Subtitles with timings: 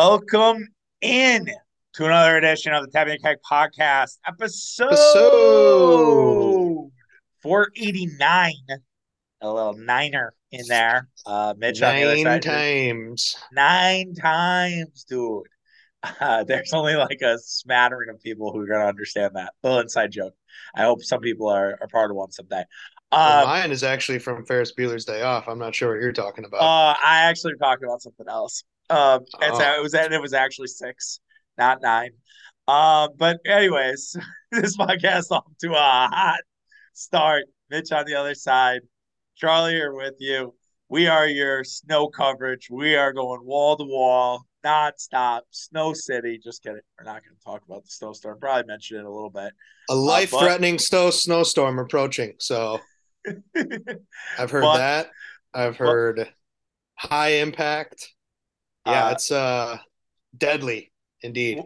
[0.00, 0.68] Welcome
[1.00, 1.50] in
[1.94, 6.90] to another edition of the Tapping Keg podcast, episode, Episode.
[7.42, 8.52] 489.
[9.40, 11.08] A little niner in there.
[11.26, 13.34] Uh, Mitch Nine times.
[13.50, 15.42] Nine times, dude.
[16.04, 19.54] Uh, there's only like a smattering of people who are going to understand that.
[19.64, 20.34] Little inside joke.
[20.76, 22.62] I hope some people are, are part of one someday.
[23.10, 25.48] Um, mine is actually from Ferris Bueller's Day Off.
[25.48, 26.60] I'm not sure what you're talking about.
[26.60, 28.62] Uh, I actually talked about something else.
[28.90, 29.78] Um, it's, Oh.
[29.78, 31.20] it was and it was actually six,
[31.56, 32.10] not nine.
[32.66, 34.16] Uh, but anyways,
[34.52, 35.74] this podcast off to a
[36.12, 36.40] hot
[36.92, 37.44] start.
[37.70, 38.80] Mitch on the other side,
[39.36, 40.54] Charlie here with you.
[40.88, 42.68] We are your snow coverage.
[42.70, 46.40] We are going wall to wall, nonstop, Snow City.
[46.42, 46.80] Just kidding.
[46.98, 48.38] We're not going to talk about the snowstorm.
[48.40, 49.52] Probably mention it a little bit.
[49.90, 52.32] a life-threatening snow snowstorm approaching.
[52.38, 52.80] So
[53.54, 55.10] I've heard But- that.
[55.52, 56.32] I've but- heard
[56.94, 58.08] high impact.
[58.84, 59.78] Yeah, Uh, it's uh
[60.36, 60.92] deadly
[61.22, 61.64] indeed.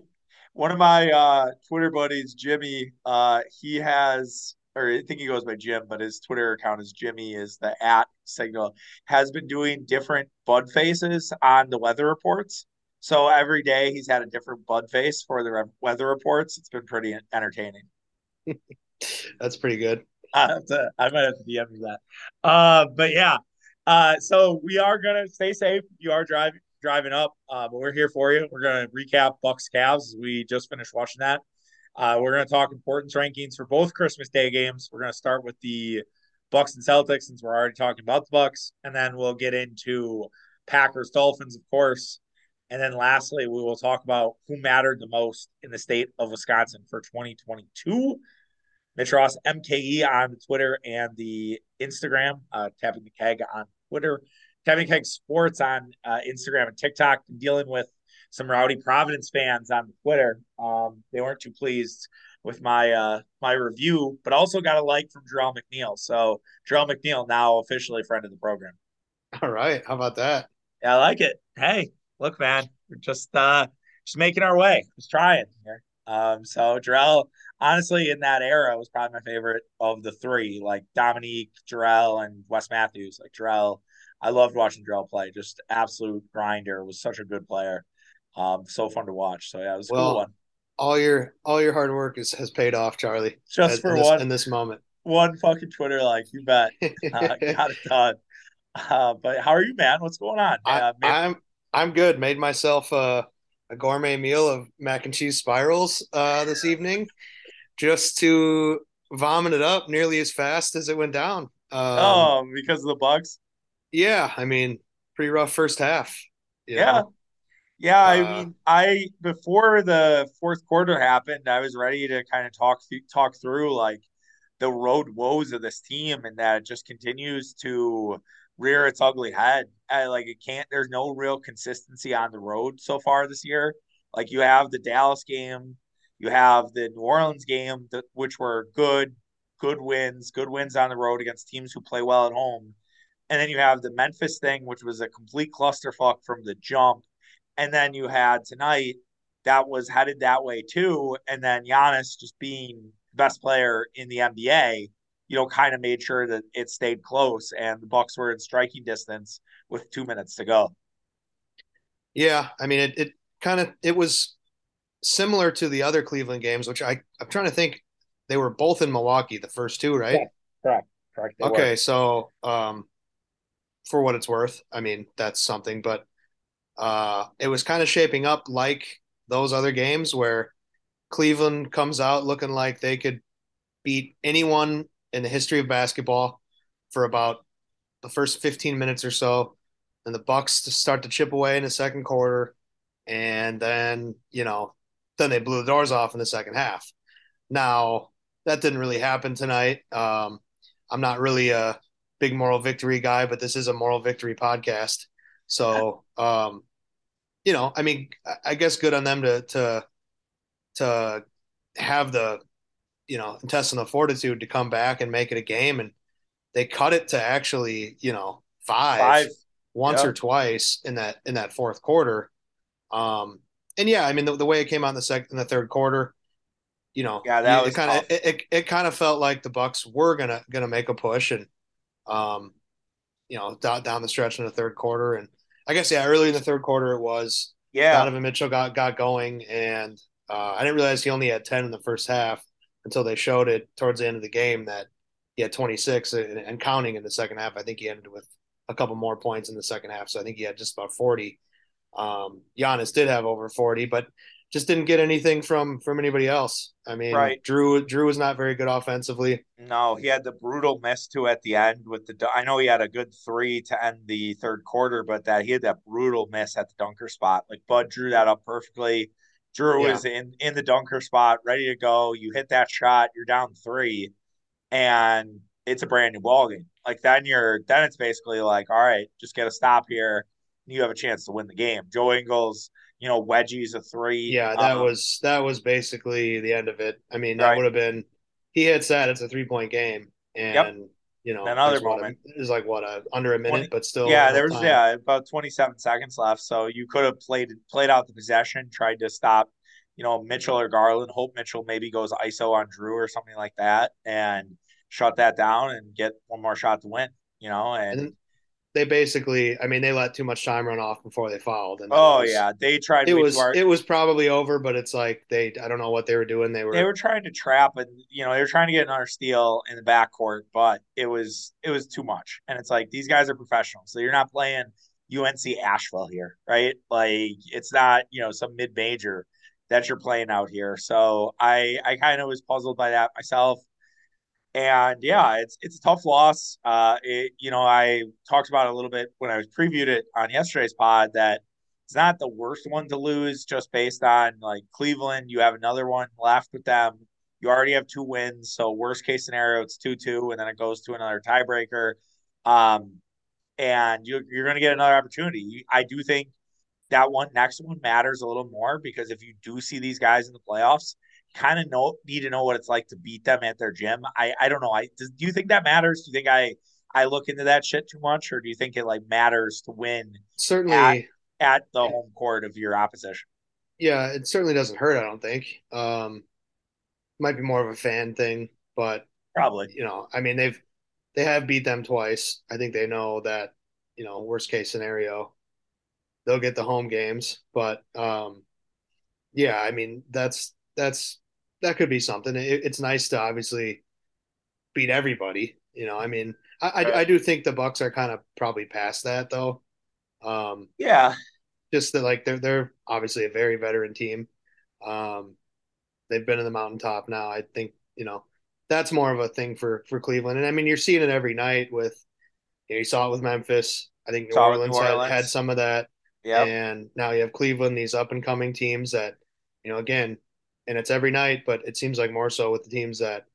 [0.55, 5.45] one of my uh Twitter buddies, Jimmy, uh, he has, or I think he goes
[5.45, 8.75] by Jim, but his Twitter account is Jimmy, is the at signal,
[9.07, 12.67] has been doing different bud faces on the weather reports.
[13.01, 16.59] So every day he's had a different bud face for the weather reports.
[16.59, 17.83] It's been pretty entertaining.
[19.41, 20.05] That's pretty good.
[20.35, 22.01] I have to, I might have to DM you that.
[22.49, 23.39] Uh, but yeah.
[23.87, 25.83] Uh, so we are gonna stay safe.
[25.99, 28.49] You are driving driving up, uh, but we're here for you.
[28.51, 31.41] We're gonna recap Bucks Cavs we just finished watching that.
[31.97, 34.91] Uh, we're gonna talk importance rankings for both Christmas Day games.
[34.93, 36.03] We're gonna start with the
[36.51, 40.27] Bucks and Celtics since we're already talking about the Bucks, and then we'll get into
[40.67, 42.21] Packers Dolphins, of course.
[42.69, 46.31] And then lastly, we will talk about who mattered the most in the state of
[46.31, 48.19] Wisconsin for 2022.
[48.97, 54.23] Mitch Ross, MKE on Twitter and the Instagram, uh, Tapping the Keg on Twitter,
[54.65, 57.23] The Keg Sports on uh, Instagram and TikTok.
[57.39, 57.89] Dealing with
[58.31, 60.41] some rowdy Providence fans on Twitter.
[60.59, 62.09] Um, they weren't too pleased
[62.45, 65.99] with my uh, my review, but also got a like from Jerel McNeal.
[65.99, 68.73] So Jerel McNeal now officially friend of the program.
[69.41, 70.49] All right, how about that?
[70.83, 71.41] Yeah, I like it.
[71.57, 73.67] Hey, look, man, we're just uh
[74.07, 74.85] just making our way.
[74.97, 75.83] Just trying here.
[76.07, 77.27] Um, so Jerel,
[77.61, 82.45] honestly, in that era, was probably my favorite of the three, like Dominique, Jerel, and
[82.49, 83.21] Wes Matthews.
[83.23, 83.81] Like Jerel,
[84.23, 85.33] I loved watching Jerel play.
[85.33, 86.85] Just absolute grinder.
[86.85, 87.85] Was such a good player.
[88.37, 89.51] Um, so fun to watch.
[89.51, 90.33] So yeah, it was a cool one.
[90.79, 93.37] All your all your hard work is, has paid off, Charlie.
[93.51, 94.81] Just in for this, one in this moment.
[95.03, 96.71] one fucking Twitter like, you bet.
[97.13, 98.15] Uh, got it done.
[98.75, 99.99] Uh, but how are you, man?
[100.01, 100.59] What's going on?
[100.65, 101.37] I, Uh, maybe- I'm
[101.75, 102.19] I'm good.
[102.19, 103.27] Made myself a,
[103.71, 107.07] a gourmet meal of mac and cheese spirals uh, this evening,
[107.77, 108.81] just to
[109.13, 111.43] vomit it up nearly as fast as it went down.
[111.71, 113.39] Um, oh, because of the bugs.
[113.93, 114.79] Yeah, I mean,
[115.15, 116.19] pretty rough first half.
[116.67, 117.03] Yeah.
[117.03, 117.15] know?
[117.79, 122.47] Yeah, I Uh, mean, I before the fourth quarter happened, I was ready to kind
[122.47, 122.81] of talk
[123.13, 124.03] talk through like
[124.61, 128.23] the road woes of this team, and that it just continues to
[128.59, 129.67] rear its ugly head.
[129.91, 130.69] I, like it can't.
[130.71, 133.75] There's no real consistency on the road so far this year.
[134.17, 135.77] Like you have the Dallas game,
[136.19, 139.17] you have the New Orleans game, that which were good,
[139.61, 142.75] good wins, good wins on the road against teams who play well at home,
[143.33, 147.05] and then you have the Memphis thing, which was a complete clusterfuck from the jump.
[147.57, 148.97] And then you had tonight
[149.47, 151.17] that was headed that way too.
[151.29, 154.91] And then Giannis just being the best player in the NBA,
[155.29, 158.41] you know, kind of made sure that it stayed close and the Bucks were in
[158.41, 160.75] striking distance with two minutes to go.
[162.15, 164.37] Yeah, I mean, it, it kind of it was
[165.03, 167.83] similar to the other Cleveland games, which I I'm trying to think.
[168.29, 170.23] They were both in Milwaukee, the first two, right?
[170.23, 170.27] Yeah.
[170.63, 170.89] Correct.
[171.15, 171.39] Correct.
[171.39, 171.77] They Okay, were.
[171.77, 172.87] so um,
[173.85, 176.07] for what it's worth, I mean that's something, but
[176.79, 180.53] uh, it was kind of shaping up like those other games where
[181.11, 183.21] Cleveland comes out looking like they could
[183.85, 186.41] beat anyone in the history of basketball
[186.91, 187.45] for about
[188.03, 189.57] the first 15 minutes or so,
[190.07, 192.55] and the Bucks start to chip away in the second quarter,
[193.07, 194.75] and then you know,
[195.19, 196.91] then they blew the doors off in the second half.
[197.51, 198.09] Now
[198.45, 199.81] that didn't really happen tonight.
[199.93, 200.41] Um,
[200.91, 201.79] I'm not really a
[202.23, 205.07] big moral victory guy, but this is a moral victory podcast.
[205.49, 206.63] So, um,
[207.45, 208.11] you know, I mean,
[208.45, 209.85] I- guess good on them to to
[210.77, 211.25] to
[211.77, 212.39] have the
[213.09, 215.91] you know intestinal fortitude to come back and make it a game, and
[216.55, 219.29] they cut it to actually you know five, Five.
[219.75, 220.11] once Yeah.
[220.11, 222.31] or twice in that in that fourth quarter.
[222.93, 223.41] Um,
[223.77, 225.45] and yeah, I mean the, the way it came out in the second in the
[225.45, 226.15] third quarter,
[226.95, 229.43] you know, Yeah, that it was kind of it, it, it kind of felt like
[229.43, 231.47] the Bucks were gonna gonna make a push and
[232.07, 232.55] um,
[233.29, 235.29] you know down down the stretch in the third quarter and
[235.67, 237.93] I guess yeah, early in the third quarter it was Yeah.
[237.99, 241.71] Donovan Mitchell got got going, and uh, I didn't realize he only had ten in
[241.71, 242.45] the first half
[242.85, 244.87] until they showed it towards the end of the game that
[245.37, 247.57] he had 26 and, and counting in the second half.
[247.57, 248.27] I think he ended with
[248.69, 250.95] a couple more points in the second half, so I think he had just about
[250.95, 251.39] 40.
[251.97, 254.07] Um, Giannis did have over 40, but
[254.53, 256.75] just didn't get anything from from anybody else.
[256.87, 257.43] I mean, Right.
[257.43, 259.45] Jrue Jrue was not very good offensively.
[259.59, 262.29] No, he had the brutal miss too at the end with the.
[262.35, 265.53] I know he had a good three to end the third quarter, but that he
[265.53, 267.45] had that brutal miss at the dunker spot.
[267.49, 269.11] Like Bud drew that up perfectly.
[269.59, 269.93] Jrue Yeah.
[269.93, 272.13] was in in the dunker spot, ready to go.
[272.13, 274.13] You hit that shot, you're down three,
[274.71, 276.67] and it's a brand new ball game.
[276.87, 280.27] Like then you're then it's basically like, all right, just get a stop here.
[280.67, 281.83] You have a chance to win the game.
[281.93, 282.71] Joe Ingles,
[283.03, 284.39] you know, wedgies a three.
[284.39, 287.01] Yeah, that Um, was that was basically the end of it.
[287.11, 287.57] I mean, that Right.
[287.57, 288.05] would have been
[288.53, 290.89] he had said it's a three point game, and
[291.25, 292.19] you know, Another moment.
[292.39, 294.63] was like what a, under a minute, 20 but still, Yeah, there was time.
[294.63, 298.99] yeah about 27 seconds left, so you could have played played out the possession, tried
[299.01, 299.49] to stop,
[299.97, 301.11] you know, Mitchell or Garland.
[301.13, 304.57] Hope Mitchell maybe goes ISO on Jrue or something like that, and
[304.89, 307.11] shut that down and get one more shot to win.
[307.41, 308.17] You know, and, And
[308.75, 311.93] they basically, I mean, they let too much time run off before they fouled, and
[311.93, 313.09] oh was, yeah, they tried.
[313.09, 313.57] it was hard.
[313.57, 316.53] it was probably over, but it's like they, I don't know what they were doing.
[316.53, 318.87] They were, they were trying to trap and you know they were trying to get
[318.87, 322.41] another steal in the backcourt, but it was it was too much.
[322.49, 324.65] And it's like these guys are professionals, so you're not playing
[325.15, 326.75] UNC Asheville here, right?
[326.91, 329.27] Like it's not you know some mid major
[329.69, 330.77] that you're playing out here.
[330.79, 333.61] So I I kind of was puzzled by that myself.
[334.55, 336.59] And yeah, it's it's a tough loss.
[336.65, 340.05] Uh, it, you know, I talked about a little bit when I was previewed it
[340.15, 341.41] on yesterday's pod that
[341.87, 345.31] it's not the worst one to lose just based on like Cleveland.
[345.31, 346.99] You have another one left with them.
[347.41, 350.59] You already have two wins, so worst case scenario it's two two, and then it
[350.59, 351.95] goes to another tiebreaker.
[352.45, 353.01] Um,
[353.59, 355.65] and you, you're going to get another opportunity.
[355.71, 356.29] I do think
[356.91, 360.27] that one next one matters a little more because if you do see these guys
[360.27, 360.97] in the playoffs,
[361.35, 364.03] kind of know need to know what it's like to beat them at their gym.
[364.17, 364.73] I I don't know.
[364.73, 366.03] I does, do you think that matters?
[366.03, 366.55] Do you think I
[366.95, 369.73] I look into that shit too much, or do you think it like matters to
[369.73, 371.09] win certainly,
[371.41, 373.27] at the home court of your opposition?
[373.79, 374.97] yeah, it certainly doesn't hurt.
[374.97, 375.63] I don't think.
[375.73, 376.25] Um,
[377.19, 379.69] might be more of a fan thing, but Probably.
[379.75, 380.61] you know, I mean, they've
[381.17, 382.43] they have beat them twice.
[382.51, 383.55] I think they know that,
[383.97, 385.35] you know, worst case scenario,
[386.27, 387.41] they'll get the home games.
[387.55, 388.45] But um,
[389.33, 391.21] yeah, I mean, that's that's
[391.63, 392.37] that could be something.
[392.37, 393.83] It, it's nice to obviously
[394.75, 395.59] beat everybody.
[395.75, 397.01] You know, I mean, I, I.
[397.01, 399.63] I do think the Bucks are kind of probably past that though.
[400.23, 401.15] Um, Yeah.
[401.73, 404.29] just that like they're they're obviously a very veteran team.
[404.85, 405.37] Um,
[406.11, 407.29] they've been in the mountaintop now.
[407.29, 408.25] I think you know
[408.69, 411.35] that's more of a thing for for Cleveland, and I mean you're seeing it every
[411.35, 412.05] night with
[412.69, 413.91] you, know, you saw it with Memphis.
[414.09, 415.11] I think New it with Orleans, had, Orleans.
[415.11, 415.89] had some of that,
[416.25, 416.45] Yeah.
[416.45, 419.17] and now you have Cleveland, these up and coming teams that
[419.65, 420.19] you know again,
[420.67, 423.27] and it's every night, but it seems like more so with the teams that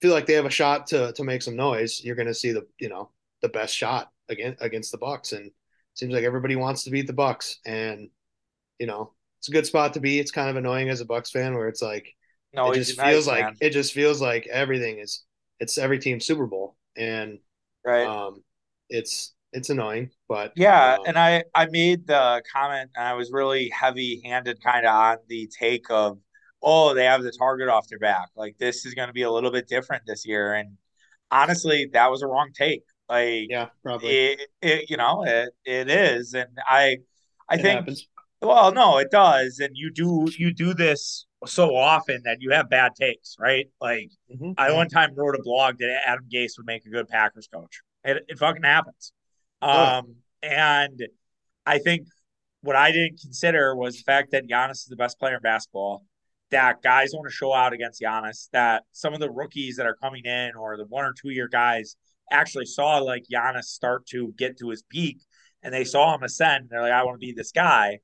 [0.00, 2.02] feel like they have a shot to to make some noise.
[2.04, 3.10] You're going to see the you know
[3.42, 5.52] the best shot against against the Bucks, and it
[5.94, 8.10] seems like everybody wants to beat the Bucks, and
[8.78, 10.18] you know it's a good spot to be.
[10.18, 12.14] It's kind of annoying as a Bucks fan where it's like
[12.52, 13.60] No, it just nice, feels like man.
[13.60, 15.24] it just feels like everything is
[15.60, 17.38] it's every team Super Bowl, and
[17.84, 18.10] Right.
[18.10, 18.42] um,
[18.90, 23.30] it's it's annoying, but Yeah, um, and I I made the comment and I was
[23.30, 26.18] really heavy-handed kind of on the take of
[26.62, 28.28] oh, they have the target off their back.
[28.36, 30.76] Like this is going to be a little bit different this year and
[31.30, 32.82] honestly, that was a wrong take.
[33.08, 36.98] Like yeah, probably it, it you know, it it is and I
[37.48, 38.08] I it think happens.
[38.42, 42.68] well, no, it does and you do you do this so often that you have
[42.68, 43.66] bad takes, right?
[43.80, 44.54] Like Mhm.
[44.58, 47.80] I one time wrote a blog that Adam Gase would make a good Packers coach.
[48.04, 49.12] It, it fucking happens.
[49.62, 49.84] Oh.
[49.98, 51.00] Um, and
[51.64, 52.06] I think
[52.62, 56.04] what I didn't consider was the fact that Giannis is the best player in basketball.
[56.50, 58.48] That guys want to show out against Giannis.
[58.52, 61.48] That some of the rookies that are coming in or the one or two year
[61.48, 61.96] guys
[62.30, 65.18] actually saw like Giannis start to get to his peak,
[65.62, 66.68] and they saw him ascend.
[66.70, 67.98] They're like, I want to be this guy.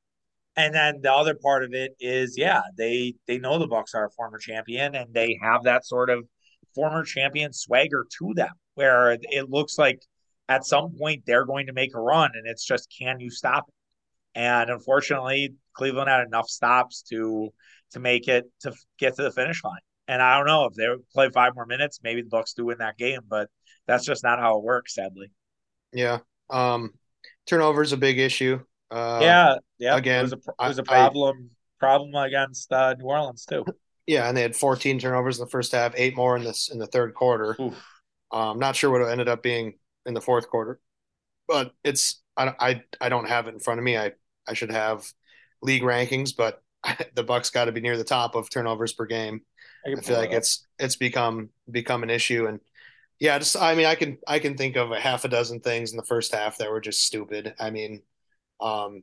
[0.56, 4.06] And then the other part of it is, yeah, they they know the Bucks are
[4.06, 6.26] a former champion, and they have that sort of
[6.74, 10.02] former champion swagger to them, where it looks like
[10.48, 13.64] at some point they're going to make a run, and it's just can you stop
[13.68, 13.74] it?
[14.34, 17.52] And unfortunately, Cleveland had enough stops to
[17.92, 19.80] to make it to get to the finish line.
[20.08, 22.78] And I don't know if they play five more minutes, maybe the Bucks do win
[22.78, 23.48] that game, but
[23.86, 25.30] that's just not how it works, sadly.
[25.92, 26.18] Yeah.
[26.50, 26.90] Um,
[27.46, 28.60] turnover is a big issue.
[28.90, 32.70] Uh, yeah, yeah, again, it was a it was a I- I- problem problem against
[32.72, 33.64] uh, New Orleans too.
[34.06, 36.78] yeah, and they had 14 turnovers in the first half, eight more in this in
[36.78, 37.56] the third quarter.
[37.60, 37.82] Oof.
[38.30, 39.74] Um, not sure what it ended up being
[40.06, 40.78] in the fourth quarter,
[41.48, 43.96] but it's I, I I don't have it in front of me.
[43.96, 44.12] I
[44.46, 45.10] I should have
[45.62, 46.61] league rankings, but
[47.14, 49.42] the Bucks got to be near the top of turnovers per game.
[49.86, 52.60] I, I feel like it's it's become become an issue, and
[53.18, 55.90] yeah, just I mean, I can I can think of a half a dozen things
[55.92, 57.54] in the first half that were just stupid.
[57.58, 58.02] I mean,
[58.60, 59.02] um,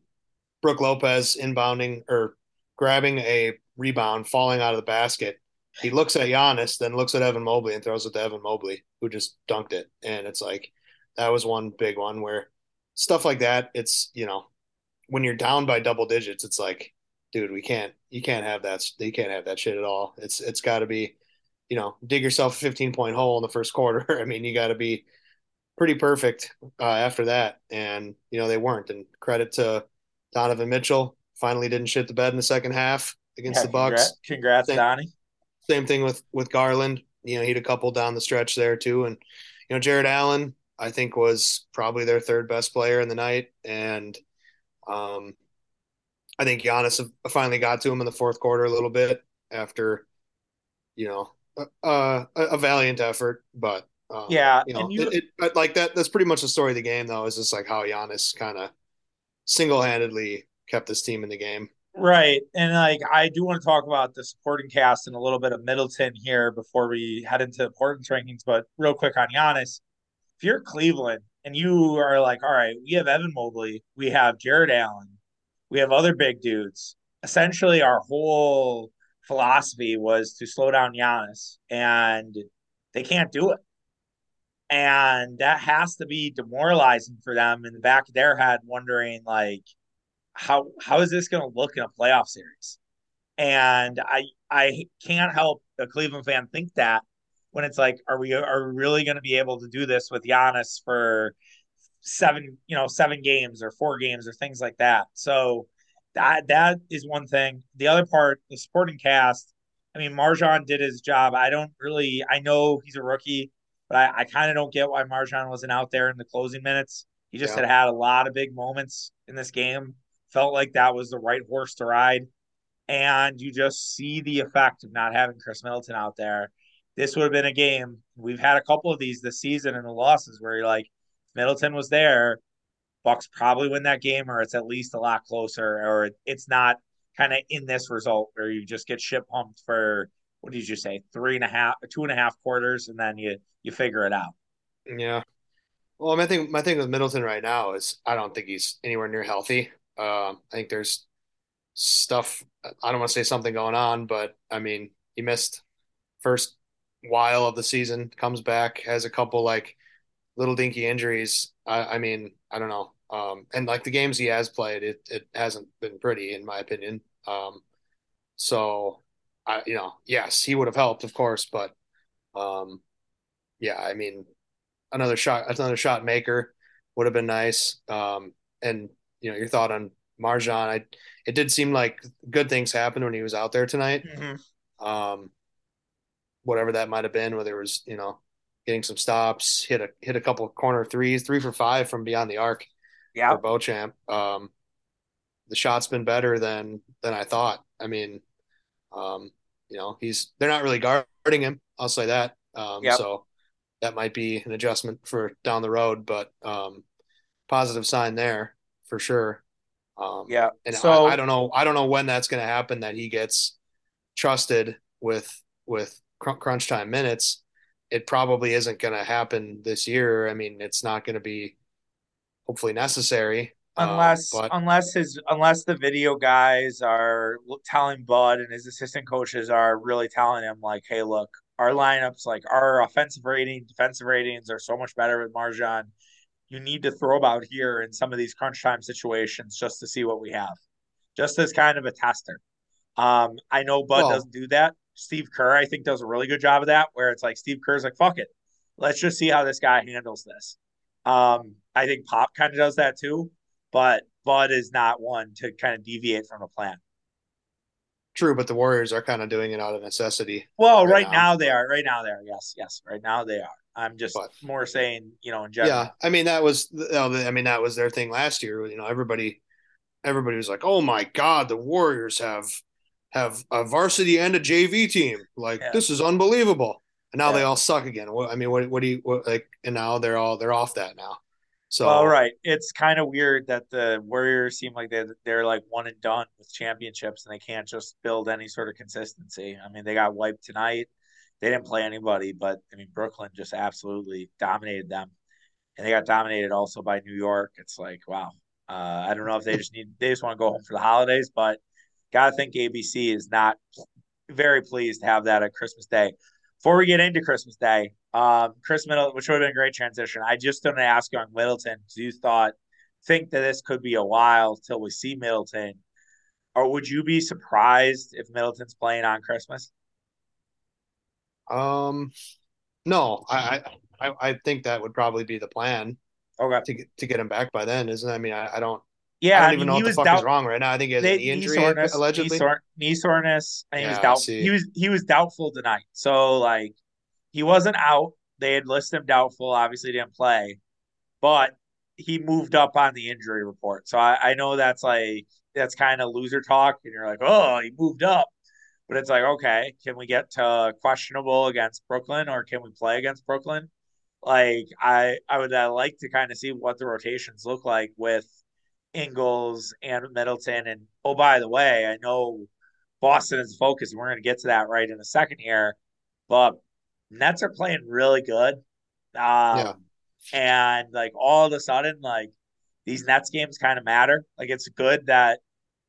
[0.62, 2.36] Brook Lopez inbounding or
[2.78, 5.40] grabbing a rebound, falling out of the basket.
[5.82, 8.84] He looks at Giannis, then looks at Evan Mobley and throws it to Evan Mobley,
[9.00, 9.90] who just dunked it.
[10.04, 10.72] And it's like
[11.16, 12.50] that was one big one where
[12.96, 13.70] stuff like that.
[13.74, 14.48] It's you know
[15.10, 16.94] when you're down by double digits, it's like,
[17.32, 20.14] dude, we can't you can't have that you can't have that shit at all.
[20.18, 21.16] It's it's got to be
[21.70, 24.20] you know, dig yourself a 15 point hole in the first quarter.
[24.22, 25.06] I mean, you got to be
[25.78, 27.60] pretty perfect uh, after that.
[27.72, 28.90] And, you know, they weren't.
[28.90, 29.86] And credit to
[30.34, 34.02] Donovan Mitchell, finally didn't shit the bed in the second half against yeah, the Bucks.
[34.02, 35.14] Congrats, congrats same, Donnie.
[35.70, 37.02] Same thing with, with Garland.
[37.24, 39.06] You know, he had a couple down the stretch there too.
[39.06, 39.18] And,
[39.70, 43.50] you know, Jarrett Allen, I think was probably their third best player in the night.
[43.64, 44.18] And,
[44.88, 45.36] um,
[46.40, 50.08] I think Giannis finally got to him in the fourth quarter a little bit after,
[50.96, 51.32] you know,
[51.84, 55.94] uh, a valiant effort, but um, yeah, you know, you, it, it, like that.
[55.94, 57.26] That's pretty much the story of the game, though.
[57.26, 58.72] Is just like how Giannis kind of
[59.46, 61.70] single handedly kept this team in the game.
[61.96, 65.40] Right, and like I do want to talk about the supporting cast and a little
[65.40, 68.42] bit of Middleton here before we head into importance rankings.
[68.46, 69.82] But real quick on Giannis,
[70.38, 74.40] if you're Cleveland and you are like, all right, we have Evan Mobley, we have
[74.40, 75.10] Jarrett Allen,
[75.70, 76.96] we have other big dudes.
[77.24, 78.92] Essentially, our whole
[79.28, 82.36] philosophy was to slow down Giannis, and
[82.94, 83.60] they can't do it.
[84.70, 89.22] And that has to be demoralizing for them in the back of their head, wondering
[89.26, 89.64] like,
[90.34, 92.78] how how is this going to look in a playoff series?
[93.38, 97.04] And I I can't help a Cleveland fan think that
[97.52, 100.10] when it's like, are we are we really going to be able to do this
[100.12, 101.34] with Giannis for
[102.02, 105.08] seven you know seven games or four games or things like that?
[105.14, 105.68] So
[106.16, 107.64] that that is one thing.
[107.76, 109.54] The other part, the supporting cast.
[109.96, 111.34] I mean, MarJon did his job.
[111.34, 112.24] I don't really.
[112.30, 113.52] I know he's a rookie,
[113.90, 116.64] but I, I kind of don't get why MarJon wasn't out there in the closing
[116.64, 117.06] minutes.
[117.32, 117.62] He just yeah.
[117.62, 119.96] had had a lot of big moments in this game.
[120.32, 122.28] Felt like that was the right horse to ride,
[122.88, 126.52] and you just see the effect of not having Khris Middleton out there.
[126.96, 128.00] This would have been a game.
[128.16, 130.88] We've had a couple of these this season in the losses where you're like,
[131.40, 132.40] Middleton was there,
[133.06, 136.76] Bucks probably win that game, or it's at least a lot closer, or it's not
[137.16, 140.10] kind of in this result where you just get shit pumped for
[140.42, 143.18] what did you say, three and a half, two and a half quarters, and then
[143.18, 144.34] you you figure it out.
[144.86, 145.24] Yeah.
[145.98, 149.08] Well, my thing, my thing with Middleton right now is I don't think he's anywhere
[149.08, 149.70] near healthy.
[149.98, 151.06] Uh, I think there's
[151.74, 152.44] stuff.
[152.66, 155.62] I don't want to say something going on, but I mean, he missed
[156.20, 156.58] first
[157.08, 159.78] while of the season, comes back, has a couple like
[160.38, 161.52] little dinky injuries.
[161.66, 162.94] I, I mean, I don't know.
[163.12, 166.60] Um, and like the games he has played, it it hasn't been pretty in my
[166.60, 167.02] opinion.
[167.28, 167.62] Um,
[168.36, 169.02] so
[169.46, 171.74] I, you know, yes, he would have helped, of course, but
[172.36, 172.82] um,
[173.60, 174.26] yeah, I mean,
[174.92, 176.54] another shot, another shot maker
[176.96, 177.78] would have been nice.
[177.90, 178.90] Um, and
[179.22, 180.86] you know, your thought on MarJon, I
[181.26, 184.06] it did seem like good things happened when he was out there tonight.
[184.06, 184.86] Mm-hmm.
[184.86, 185.32] Um,
[186.44, 188.20] whatever that might have been, whether it was you know
[188.70, 192.04] getting some stops, hit a hit a couple of corner threes, three for five from
[192.04, 192.68] beyond the arc.
[193.16, 193.96] Yeah, for Beauchamp.
[194.08, 194.52] Um,
[195.48, 197.64] the shot's been better than than I thought.
[197.80, 198.22] I mean,
[198.96, 199.32] um,
[199.70, 201.60] you know, he's they're not really guarding him.
[201.80, 202.36] I'll say that.
[202.54, 202.98] Um, yep.
[202.98, 203.26] So
[203.82, 206.84] that might be an adjustment for down the road, but um,
[207.48, 208.56] positive sign there
[208.88, 209.44] for sure.
[209.98, 210.50] Um, yeah.
[210.64, 211.50] And so I, I don't know.
[211.52, 212.82] I don't know when that's going to happen.
[212.82, 213.58] That he gets
[214.16, 215.28] trusted with
[215.66, 217.42] with crunch time minutes
[217.92, 220.28] it probably isn't going to happen this year.
[220.28, 221.58] I mean, it's not going to be
[222.46, 224.50] hopefully necessary um, unless um, but...
[224.54, 230.08] unless his unless the video guys are telling Bud and his assistant coaches are really
[230.08, 234.78] telling him like, hey, look, our lineups, like our offensive rating, defensive ratings are so
[234.78, 235.84] much better with MarJon.
[236.50, 239.88] You need to throw about here in some of these crunch time situations just to
[239.88, 240.56] see what we have,
[241.16, 242.40] just as kind of a tester.
[242.98, 246.28] Um, I know Bud well, doesn't do that, Steve Kerr, I think, does a really
[246.28, 248.28] good job of that, where it's like Steve Kerr's like, fuck it.
[248.78, 250.58] Let's just see how this guy handles this.
[251.06, 253.32] Um, I think Pop kind of does that too,
[253.72, 256.78] but Bud is not one to kind of deviate from a plan.
[258.16, 260.48] True, but the Warriors are kind of doing it out of necessity.
[260.58, 261.12] Well, right, right now.
[261.12, 261.38] now.
[261.38, 261.68] they are.
[261.68, 262.22] Right now they are.
[262.26, 262.82] Yes, yes.
[262.88, 263.48] Right now they are.
[263.76, 265.74] I'm just but, more saying, you know, in general.
[265.74, 268.66] Yeah, I mean that was, I mean that was their thing last year.
[268.68, 269.42] You know, everybody,
[270.04, 272.46] everybody was like, "Oh my God, the Warriors have
[273.12, 275.20] have a varsity and a JV team.
[275.36, 275.72] Like yeah.
[275.72, 276.82] this is unbelievable.
[277.12, 277.38] And now yeah.
[277.38, 278.12] they all suck again.
[278.12, 279.48] What, I mean, what, what do you what, like?
[279.64, 281.18] And now they're all they're off that now.
[281.70, 282.32] So, Well, right.
[282.44, 286.26] It's kind of weird that the Warriors seem like they're they're like one and done
[286.38, 289.56] with championships, and they can't just build any sort of consistency.
[289.64, 290.88] I mean, they got wiped tonight.
[291.42, 295.12] They didn't play anybody, but I mean, Brooklyn just absolutely dominated them,
[295.78, 297.54] and they got dominated also by New York.
[297.58, 298.32] It's like, wow.
[298.68, 300.74] Uh, I don't know if they just need they just want to go home for
[300.74, 301.60] the holidays, but
[302.14, 303.58] gotta think ABC is not
[304.32, 306.14] very pleased to have that at Christmas Day.
[306.60, 309.74] Before we get into Christmas Day, um, Khris Middleton, which would have been a great
[309.74, 310.22] transition.
[310.26, 311.78] I just want to ask you on Middleton.
[311.96, 312.54] Do you thought
[313.08, 315.76] think that this could be a while till we see Middleton,
[316.56, 319.72] or would you be surprised if Middleton's playing on Christmas?
[321.50, 322.12] um,
[322.86, 323.62] no, I,
[324.02, 325.98] I I think that would probably be the plan
[326.40, 326.64] Okay.
[326.66, 328.14] to get to get him back by then, isn't it?
[328.14, 328.84] I mean, I, I don't
[329.22, 330.72] I don't I even mean know what the fuck doubt is wrong right now.
[330.72, 332.38] I think he has they, knee knee injury soreness, knee, allegedly.
[332.38, 333.66] sore, knee soreness.
[333.72, 335.84] I think he was Yeah, I doubt he was he was doubtful tonight.
[335.94, 336.74] So like
[337.32, 338.14] he wasn't out.
[338.40, 339.52] They had listed him doubtful.
[339.52, 340.60] Obviously didn't play,
[341.22, 341.52] but
[341.98, 343.90] he moved up on the injury report.
[343.90, 347.60] So I, I know that's like that's kind of loser talk, and you're like, oh,
[347.62, 348.28] he moved up.
[348.88, 352.98] But it's like, okay, can we get to questionable against Brooklyn or can we play
[352.98, 353.70] against Brooklyn?
[354.24, 357.92] Like I I would uh, like to kind of see what the rotations look like
[357.98, 358.26] with
[358.94, 360.68] Ingles and Middleton.
[360.68, 362.48] And oh, by the way, I know
[363.02, 363.94] Boston is focused.
[363.94, 365.76] And we're going to get to that right in a second here,
[366.28, 366.56] but
[367.12, 368.56] Nets are playing really good.
[369.54, 369.86] Yeah, Um,
[370.34, 372.32] and like all of a sudden, like
[372.86, 374.26] these Nets games kind of matter.
[374.38, 375.40] Like it's good that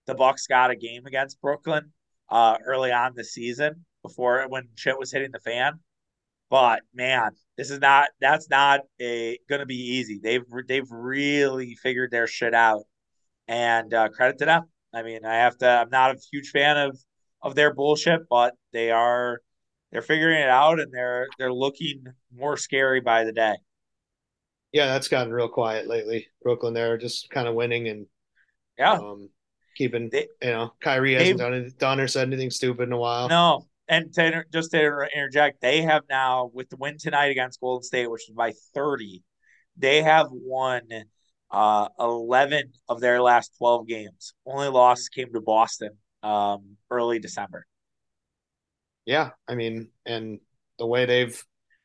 [0.07, 1.93] the Bucks got a game against Brooklyn
[2.31, 5.81] uh, early on the season before when shit was hitting the fan.
[6.51, 10.19] But man, this is not that's not a going to be easy.
[10.23, 12.85] They've they've really figured their shit out,
[13.51, 14.65] and uh, credit to them.
[14.95, 15.69] I mean, I have to.
[15.69, 16.99] I'm not a huge fan of
[17.43, 19.41] of their bullshit, but they are
[19.93, 22.05] they're figuring it out, and they're they're looking
[22.35, 23.57] more scary by the day.
[24.73, 26.29] yeah, that's gotten real quiet lately.
[26.43, 28.07] Brooklyn, they're just kind of winning and
[28.79, 29.29] Yeah, um,
[29.77, 30.09] keeping.
[30.11, 33.29] they You know, Kyrie hasn't done it, done or said anything stupid in a while.
[33.29, 37.31] No, and to inter- just to inter- interject, they have now with the win tonight
[37.33, 39.23] against Golden State, which is by 30,
[39.77, 40.83] they have won
[41.51, 44.35] uh 11 of their last 12 games.
[44.47, 45.91] Only loss came to Boston
[46.23, 47.67] um early December.
[49.07, 50.41] Yeah, I mean, and
[50.79, 51.43] the way they've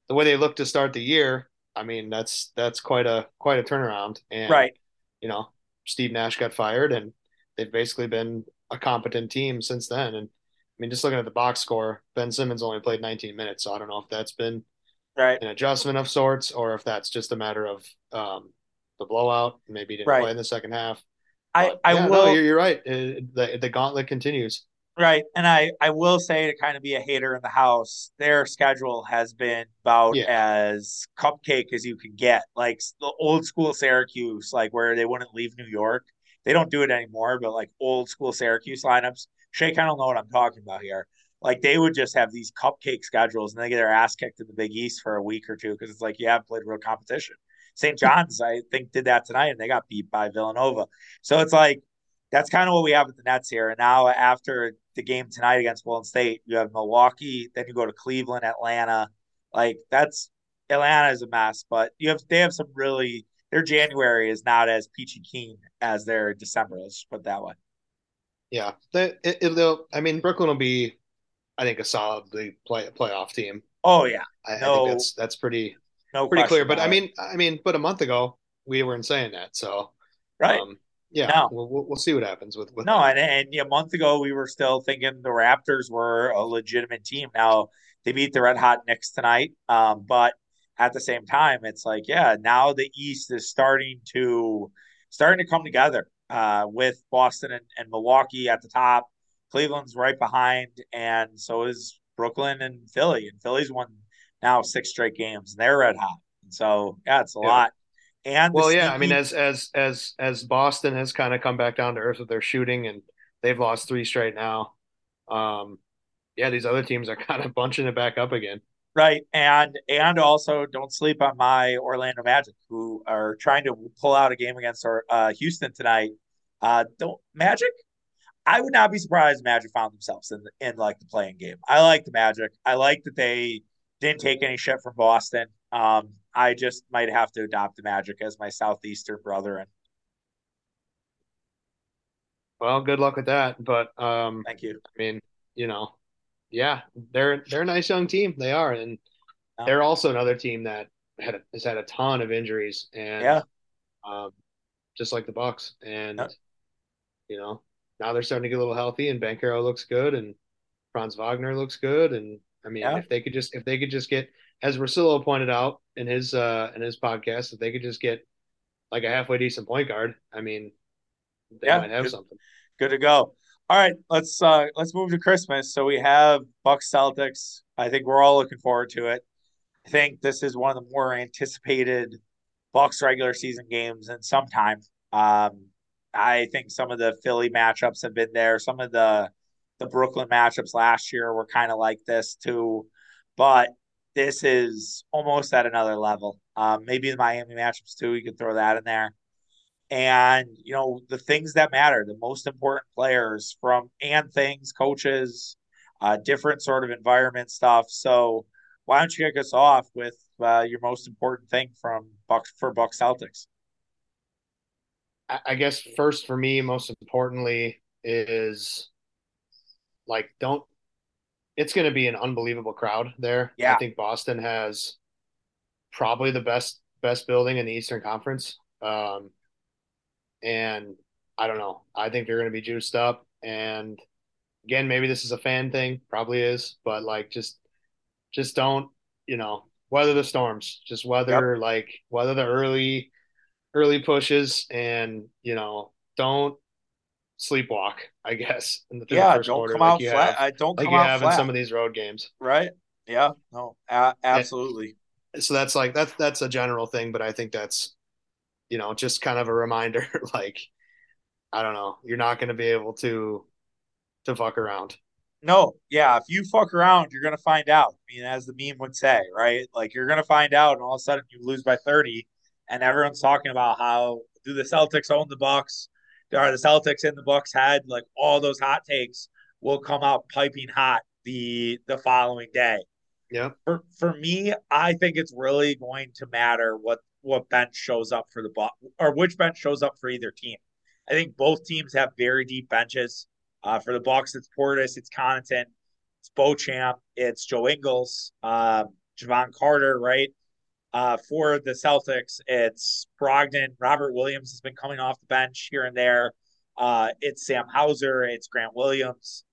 [0.08, 3.60] the way they look to start the year, I mean, that's that's quite a quite
[3.60, 4.22] a turnaround.
[4.32, 4.74] And Right,
[5.22, 5.50] you know,
[5.86, 7.14] Steve Nash got fired, and
[7.58, 10.16] they've basically been a competent team since then.
[10.16, 13.64] And I mean, just looking at the box score, Ben Simmons only played 19 minutes,
[13.64, 14.66] so I don't know if that's been
[15.18, 18.54] right, an adjustment of sorts or if that's just a matter of um,
[19.00, 19.60] the blowout.
[19.68, 20.20] Maybe didn't right.
[20.20, 21.04] play in the second half.
[21.54, 22.80] I But I yeah, no, will you're, you're right.
[22.80, 24.66] Uh, the the gauntlet continues.
[24.98, 25.26] Right.
[25.36, 28.46] And I, I will say to kind of be a hater in the house, their
[28.46, 32.44] schedule has been about Yeah, as cupcake as you can get.
[32.56, 36.06] Like the old school Syracuse, like where they wouldn't leave New York.
[36.46, 40.06] They don't do it anymore, but like old school Syracuse lineups, Shay kind of know
[40.06, 41.08] what I'm talking about here.
[41.42, 44.48] Like they would just have these cupcake schedules and they get their ass kicked in
[44.48, 46.80] the Big East for a week or two because it's like you haven't played real
[46.80, 47.36] competition.
[47.76, 47.98] St.
[47.98, 50.88] John's, I think, did that tonight and they got beat by Villanova.
[51.22, 51.82] So it's like
[52.32, 53.70] that's kind of what we have with the Nets here.
[53.70, 57.86] And now after the game tonight against Golden State, you have Milwaukee, then you go
[57.86, 59.10] to Cleveland, Atlanta.
[59.54, 60.30] Like that's
[60.70, 64.70] Atlanta is a mess, but you have they have some really their January is not
[64.70, 66.78] as peachy keen as their December.
[66.80, 67.54] Let's put that way.
[68.52, 68.74] yeah.
[68.94, 69.88] They, it, it'll.
[69.94, 70.98] I mean, Brooklyn will be,
[71.58, 73.64] I think, a solidly play playoff team.
[73.84, 75.78] Oh yeah, I, I think that's that's pretty
[76.16, 76.66] no pretty clear.
[76.66, 79.56] But I mean, I mean, but a month ago we weren't saying that.
[79.56, 79.92] So,
[80.40, 80.60] Right?
[80.60, 80.80] um,
[81.12, 83.94] yeah, No, we'll, we'll we'll see what happens with with no, and and a month
[83.94, 87.30] ago we were still thinking the Raptors were a legitimate team.
[87.34, 87.70] Now
[88.04, 90.34] they beat the Red Hot Knicks tonight, um, but
[90.78, 94.72] at the same time, it's like yeah, now the East is starting to
[95.10, 99.08] starting to come together uh, with Boston and, and Milwaukee at the top.
[99.52, 103.28] Cleveland's right behind, and so is Brooklyn and Philly.
[103.30, 103.88] And Philly's won
[104.46, 106.18] now six straight games, and they're red hot.
[106.50, 107.48] So yeah, it's a Yeah.
[107.48, 107.72] lot.
[108.26, 108.92] And Well, yeah.
[108.92, 112.20] I mean, as as as as Boston has kind of come back down to earth
[112.20, 113.04] with their shooting, and
[113.42, 114.74] they've lost three straight now.
[115.30, 115.80] Um,
[116.38, 118.62] yeah, these other teams are kind of bunching it back up again.
[118.96, 119.24] Right.
[119.34, 124.32] And and also don't sleep on my Orlando Magic, who are trying to pull out
[124.32, 126.12] a game against our, uh, Houston tonight.
[126.62, 127.72] Uh, don't Magic.
[128.46, 131.58] I would not be surprised if Magic found themselves in in like the playing game.
[131.68, 132.52] I like the Magic.
[132.66, 133.64] I like that they
[134.06, 135.48] didn't take any shit from Boston.
[135.72, 139.58] Um, I just might have to adopt the Magic as my southeastern brother.
[139.58, 139.68] And
[142.60, 143.64] Well, good luck with that.
[143.64, 144.80] But um, thank you.
[144.86, 145.20] I mean,
[145.56, 145.96] you know,
[146.52, 146.82] yeah,
[147.14, 148.36] they're they're a nice young team.
[148.38, 148.98] They are, and
[149.58, 150.88] Um, they're also another team that
[151.20, 153.42] had has had a ton of injuries, and yeah.
[154.04, 154.32] um,
[154.98, 155.76] just like the Bucks.
[155.84, 156.22] And
[157.28, 157.62] you know,
[158.00, 160.36] now they're starting to get a little healthy, and Banchero looks good, and
[160.92, 162.98] Franz Wagner looks good, and I mean, Yeah.
[162.98, 164.30] if they could just if they could just get,
[164.64, 168.26] as Rosillo pointed out in his uh in his podcast, if they could just get
[168.92, 170.72] like a halfway decent point guard, I mean,
[171.62, 172.12] they Yeah, might have good.
[172.12, 172.38] something.
[172.80, 173.36] Good to go.
[173.70, 175.74] All right, let's uh let's move to Christmas.
[175.74, 177.62] So we have Bucks Celtics.
[177.78, 179.26] I think we're all looking forward to it.
[179.86, 182.16] I think this is one of the more anticipated
[182.74, 184.82] Bucks regular season games in some time.
[185.12, 185.68] Um,
[186.14, 188.60] I think some of the Philly matchups have been there.
[188.60, 189.30] Some of the
[189.80, 192.88] the Brooklyn matchups last year were kind of like this too,
[193.36, 193.70] but
[194.16, 196.40] this is almost at another level.
[196.56, 198.14] Um, maybe the Miami matchups too.
[198.14, 199.12] You could throw that in there.
[199.92, 205.58] And you know the things that matter, the most important players from and things, coaches,
[206.02, 207.86] uh, different sort of environment stuff.
[207.90, 208.46] So
[208.86, 212.74] why don't you kick us off with uh, your most important thing from Buck for
[212.74, 213.48] Buck Celtics?
[215.30, 218.90] I, I guess first for me, most importantly, is
[220.08, 220.64] like don't.
[221.58, 223.54] It's going to be an unbelievable crowd there.
[223.58, 224.96] Yeah, I think Boston has
[225.92, 228.58] probably the best best building in the Eastern Conference.
[228.82, 229.30] Um,
[230.44, 230.96] and
[231.38, 231.82] I don't know.
[231.96, 233.26] I think they're going to be juiced up.
[233.44, 234.00] And
[234.66, 237.58] again, maybe this is a fan thing, probably is, but like just
[238.34, 238.90] just don't,
[239.28, 240.82] you know, weather the storms.
[240.86, 243.12] Just yep, weather like weather the early
[243.74, 246.58] early pushes, and you know, don't
[247.40, 247.96] sleepwalk.
[248.24, 249.38] I guess in the, yeah.
[249.40, 250.36] Don't quarter, come like out flat.
[250.36, 252.32] have I don't like you have in some of these road games.
[252.40, 252.72] Right?
[253.08, 253.32] Yeah.
[253.52, 253.76] No.
[253.90, 254.96] A- And absolutely.
[255.40, 257.96] so that's like that's that's a general thing, but I think that's
[258.70, 260.08] you know just kind of a reminder.
[260.34, 260.60] Like
[261.54, 263.46] I don't know, you're not going to be able to
[264.26, 264.98] to fuck around.
[265.42, 265.76] No.
[265.90, 266.18] Yeah.
[266.18, 267.94] If you fuck around, you're gonna find out.
[267.94, 269.68] I mean, as the meme would say, right?
[269.74, 272.28] Like you're gonna find out, and all of a sudden you lose by thirty,
[272.70, 275.90] and everyone's talking about how do the Celtics own the Bucks?
[276.34, 277.84] Are the Celtics in the Bucks head?
[277.86, 279.30] Like all those hot takes
[279.62, 282.80] will come out piping hot the the following day.
[283.32, 288.12] Yeah, for for me, I think it's really going to matter what what bench shows
[288.12, 290.58] up for the Bucks or which bench shows up for either team.
[291.10, 293.28] I think both teams have very deep benches.
[293.64, 295.66] Uh, for the Bucks, it's Portis, it's Connaughton,
[296.20, 298.84] it's Beauchamp, it's Joe Ingles, uh,
[299.20, 300.30] Jevon Carter, right?
[300.96, 305.84] Uh, for the Celtics, it's Brogdon, Robert Williams has been coming off the bench here
[305.84, 306.32] and there.
[306.78, 309.44] Uh, it's Sam Hauser, it's Grant Williams.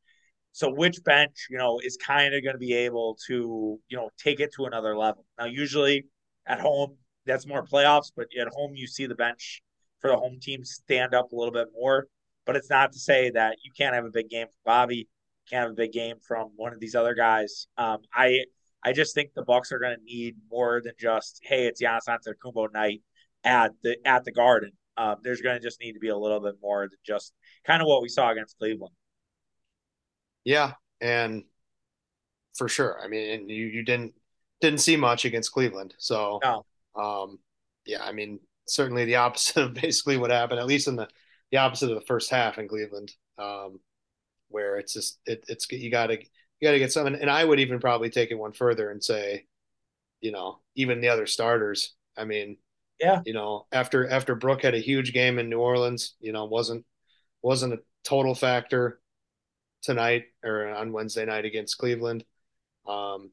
[0.53, 4.11] So which bench, you know, is kind of going to be able to, you know,
[4.23, 5.25] take it to another level.
[5.37, 6.05] Now, usually
[6.47, 9.63] at home, that's more playoffs, but at home you see the bench
[9.99, 12.07] for the home team stand up a little bit more.
[12.47, 15.09] But it's not to say that you can't have a big game from Bobby,
[15.51, 17.67] can't have a big game from one of these other guys.
[17.77, 18.45] Um, I
[18.85, 22.09] I just think the Bucks are going to need more than just hey, it's Giannis
[22.09, 23.03] Antetokounmpo night
[23.45, 24.73] at the at the Garden.
[24.97, 27.33] Um, there's going to just need to be a little bit more than just
[27.64, 28.95] kind of what we saw against Cleveland.
[30.45, 31.45] yeah, and
[32.55, 33.01] for sure.
[33.03, 34.14] I mean, and you you didn't
[34.61, 36.64] didn't see much against Cleveland, so No,
[36.95, 37.38] um,
[37.87, 38.05] yeah.
[38.05, 41.09] I mean, certainly the opposite of basically what happened, at least in the
[41.51, 43.81] the opposite of the first half in Cleveland, um,
[44.49, 46.18] where it's just it, it's you gotta
[46.62, 47.16] you gotta get something.
[47.16, 49.46] And I would even probably take it one further and say,
[50.20, 51.94] you know, even the other starters.
[52.16, 52.57] I mean,
[53.01, 56.44] yeah, you know, after after Brook had a huge game in New Orleans, you know,
[56.44, 56.87] wasn't
[57.42, 59.01] wasn't a total factor
[59.83, 62.25] tonight or on Wednesday night against Cleveland.
[62.87, 63.33] Um,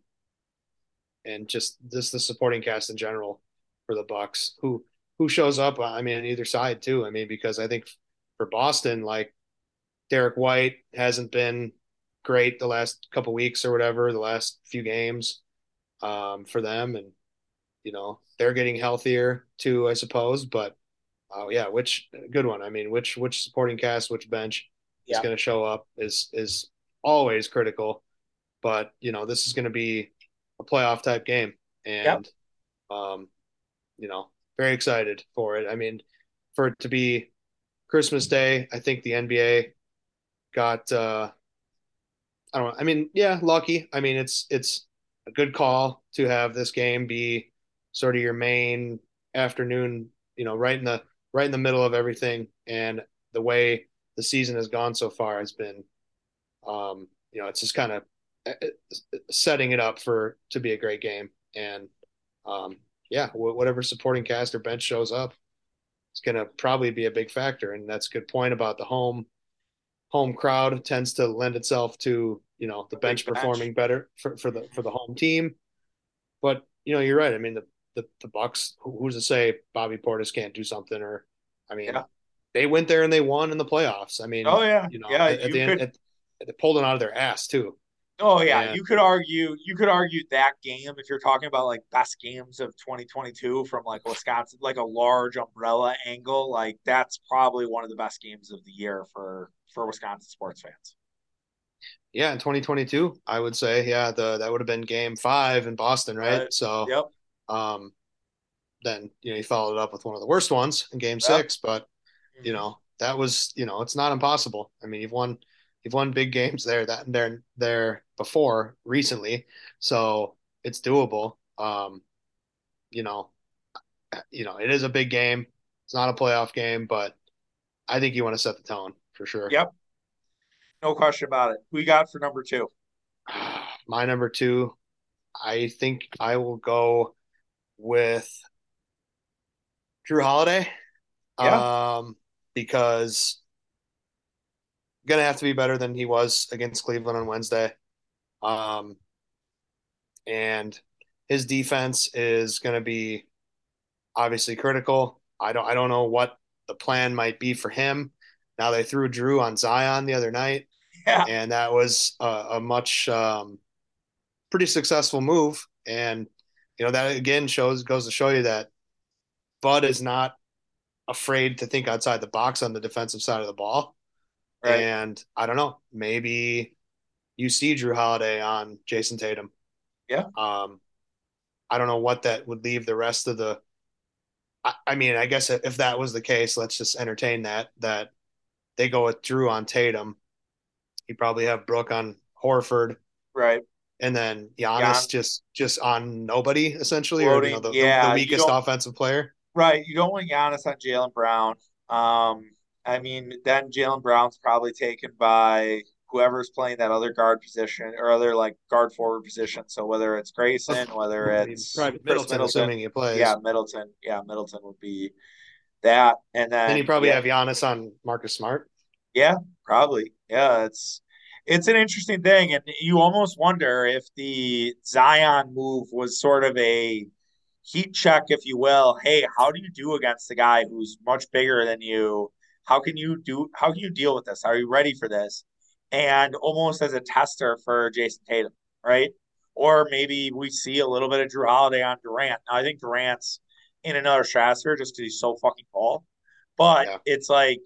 [1.24, 3.42] and just just the supporting cast in general
[3.86, 4.56] for the Bucks.
[4.62, 4.84] Who
[5.20, 5.80] who shows up?
[5.80, 7.06] I mean, on either side too.
[7.06, 7.86] I mean, because I think
[8.38, 9.36] for Boston, like
[10.10, 11.74] Derrick White hasn't been
[12.24, 15.42] great the last couple weeks or whatever, the last few games
[16.02, 17.12] um, for them, and
[17.84, 20.46] you know they're getting healthier too, I suppose.
[20.46, 20.76] But
[21.34, 22.62] oh yeah, which good one.
[22.62, 24.70] I mean, which which supporting cast, which bench
[25.08, 26.70] is going to show up is is
[27.04, 28.04] always critical.
[28.62, 30.12] But you know, this is going to be
[30.60, 31.54] a playoff type game,
[32.04, 32.26] Yep.
[32.26, 32.30] and
[32.90, 33.30] um,
[33.98, 35.68] you know, very excited for it.
[35.70, 36.02] I mean,
[36.56, 37.32] for it to be
[37.90, 39.74] Christmas Day, I think the NBA
[40.54, 41.32] got uh
[42.54, 42.76] I don't know.
[42.80, 43.90] I mean, yeah, lucky.
[43.94, 44.88] I mean, it's it's
[45.28, 47.52] a good call to have this game be
[47.92, 49.00] sort of your main
[49.36, 52.48] afternoon, you know, right in the right in the middle of everything.
[52.68, 53.02] And
[53.34, 53.86] the way
[54.18, 55.84] the season has gone so far has been
[56.68, 58.04] um, you know, it's just kind of
[59.30, 61.30] setting it up for to be a great game.
[61.56, 61.88] And
[62.46, 62.78] um
[63.10, 65.34] yeah, whatever supporting cast or bench shows up,
[66.14, 67.74] it's going to probably be a big factor.
[67.74, 69.26] And that's a good point about the home
[70.10, 74.52] home crowd tends to lend itself to you know the bench performing better for, for
[74.52, 75.56] the for the home team.
[76.42, 77.34] But you know you're right.
[77.34, 78.76] I mean the the, the Bucks.
[78.82, 81.02] Who's to say Bobby Portis can't do something?
[81.02, 81.26] Or,
[81.70, 82.04] I mean, Yeah.
[82.54, 84.24] they went there and they won in the playoffs.
[84.24, 85.26] I mean, Oh yeah, you know, yeah.
[85.26, 85.98] at, at you the end, at,
[86.46, 87.78] they pulled it out of their ass too.
[88.20, 89.56] Oh yeah, and- you could argue.
[89.66, 93.84] You could argue that game if you're talking about like best games of 2022 from
[93.86, 96.52] like Wisconsin, like a large umbrella angle.
[96.52, 100.62] Like that's probably one of the best games of the year for for Wisconsin sports
[100.62, 100.96] fans.
[102.12, 105.76] Yeah, in 2022, I would say, yeah, the that would have been Game Five in
[105.76, 106.40] Boston, right?
[106.40, 106.54] Right.
[106.54, 107.06] So, Yep.
[107.56, 107.94] um,
[108.84, 111.18] then you know you followed it up with one of the worst ones in Game
[111.18, 111.22] Yep.
[111.22, 111.84] Six, but
[112.38, 112.46] Mm-hmm.
[112.48, 114.72] you know that was you know it's not impossible.
[114.84, 115.38] I mean, you've won
[115.84, 119.48] you've won big games there that there there before recently,
[119.80, 121.38] so it's doable.
[121.58, 122.04] Um,
[122.92, 123.32] you know,
[124.30, 125.48] you know it is a big game.
[125.86, 127.18] It's not a playoff game, but
[127.88, 129.48] I think you want to set the tone for sure.
[129.50, 129.74] Yep.
[130.84, 131.60] No question about it.
[131.72, 132.70] We got for number two?
[133.88, 134.76] My number two,
[135.44, 137.16] I think I will go
[137.78, 138.30] with
[140.08, 140.68] Jrue Holiday.
[141.38, 142.18] Um,
[142.54, 143.42] because
[145.08, 147.72] gonna have to be better than he was against Cleveland on Wednesday.
[148.42, 148.98] Um,
[150.28, 150.80] and
[151.28, 153.26] his defense is gonna be
[154.16, 155.22] obviously critical.
[155.40, 158.12] I don't I don't know what the plan might be for him.
[158.58, 160.68] Now they threw Jrue on Zion the other night
[161.08, 161.26] Yeah.
[161.28, 163.60] and that was a, a much um,
[164.52, 165.66] pretty successful move.
[165.88, 166.28] And
[166.78, 168.70] you know that again shows goes to show you that
[169.62, 170.36] Bud is not
[171.08, 173.96] afraid to think outside the box on the defensive side of the ball.
[174.64, 174.80] Right.
[174.82, 176.76] And I don't know, maybe
[177.40, 179.52] you see Jrue Holiday on Jayson Tatum.
[180.10, 180.26] Yeah.
[180.38, 180.82] Um,
[181.70, 183.60] I don't know what that would leave the rest of the.
[184.66, 187.70] I, I mean, I guess if that was the case, let's just entertain that.
[187.80, 188.10] That
[188.76, 190.18] they go with Jrue on Tatum.
[191.08, 192.98] You probably have Brook on Horford,
[193.34, 193.62] Right.
[194.00, 198.02] and then Giannis Gian- just just on nobody essentially, or you know, the, the- yeah,
[198.14, 199.34] the you weakest offensive player.
[199.56, 199.86] Right.
[199.88, 201.56] You don't want Giannis on Jaylen Brown.
[201.90, 202.52] Um,
[202.86, 208.12] I mean, then Jaylen Brown's probably taken by whoever's playing that other guard position or
[208.12, 209.64] other like guard forward position.
[209.68, 213.20] So whether it's Grayson, whether it's Middleton, Middleton, assuming he plays.
[213.20, 215.12] yeah, Middleton, yeah, Middleton would be
[215.84, 218.70] that, and then Then you probably yeah, have Giannis on Marcus Smart.
[219.14, 220.14] Yeah, probably.
[220.30, 221.02] Yeah, it's
[221.46, 226.58] it's an interesting thing, and you almost wonder if the Zion move was sort of
[226.58, 227.08] a
[227.64, 228.98] heat check, if you will.
[229.04, 232.32] Hey, how do you do against a guy who's much bigger than you?
[232.66, 233.50] How can you do?
[233.56, 234.44] How can you deal with this?
[234.44, 235.44] Are you ready for this?
[235.92, 239.12] And almost as a tester for Jayson Tatum, right?
[239.56, 242.40] Or maybe we see a little bit of Jrue Holiday on Durant.
[242.50, 243.40] Now, I think Durant's
[243.84, 246.04] in another stratosphere just because he's so fucking tall.
[246.58, 246.98] But Yeah.
[247.06, 247.60] it's like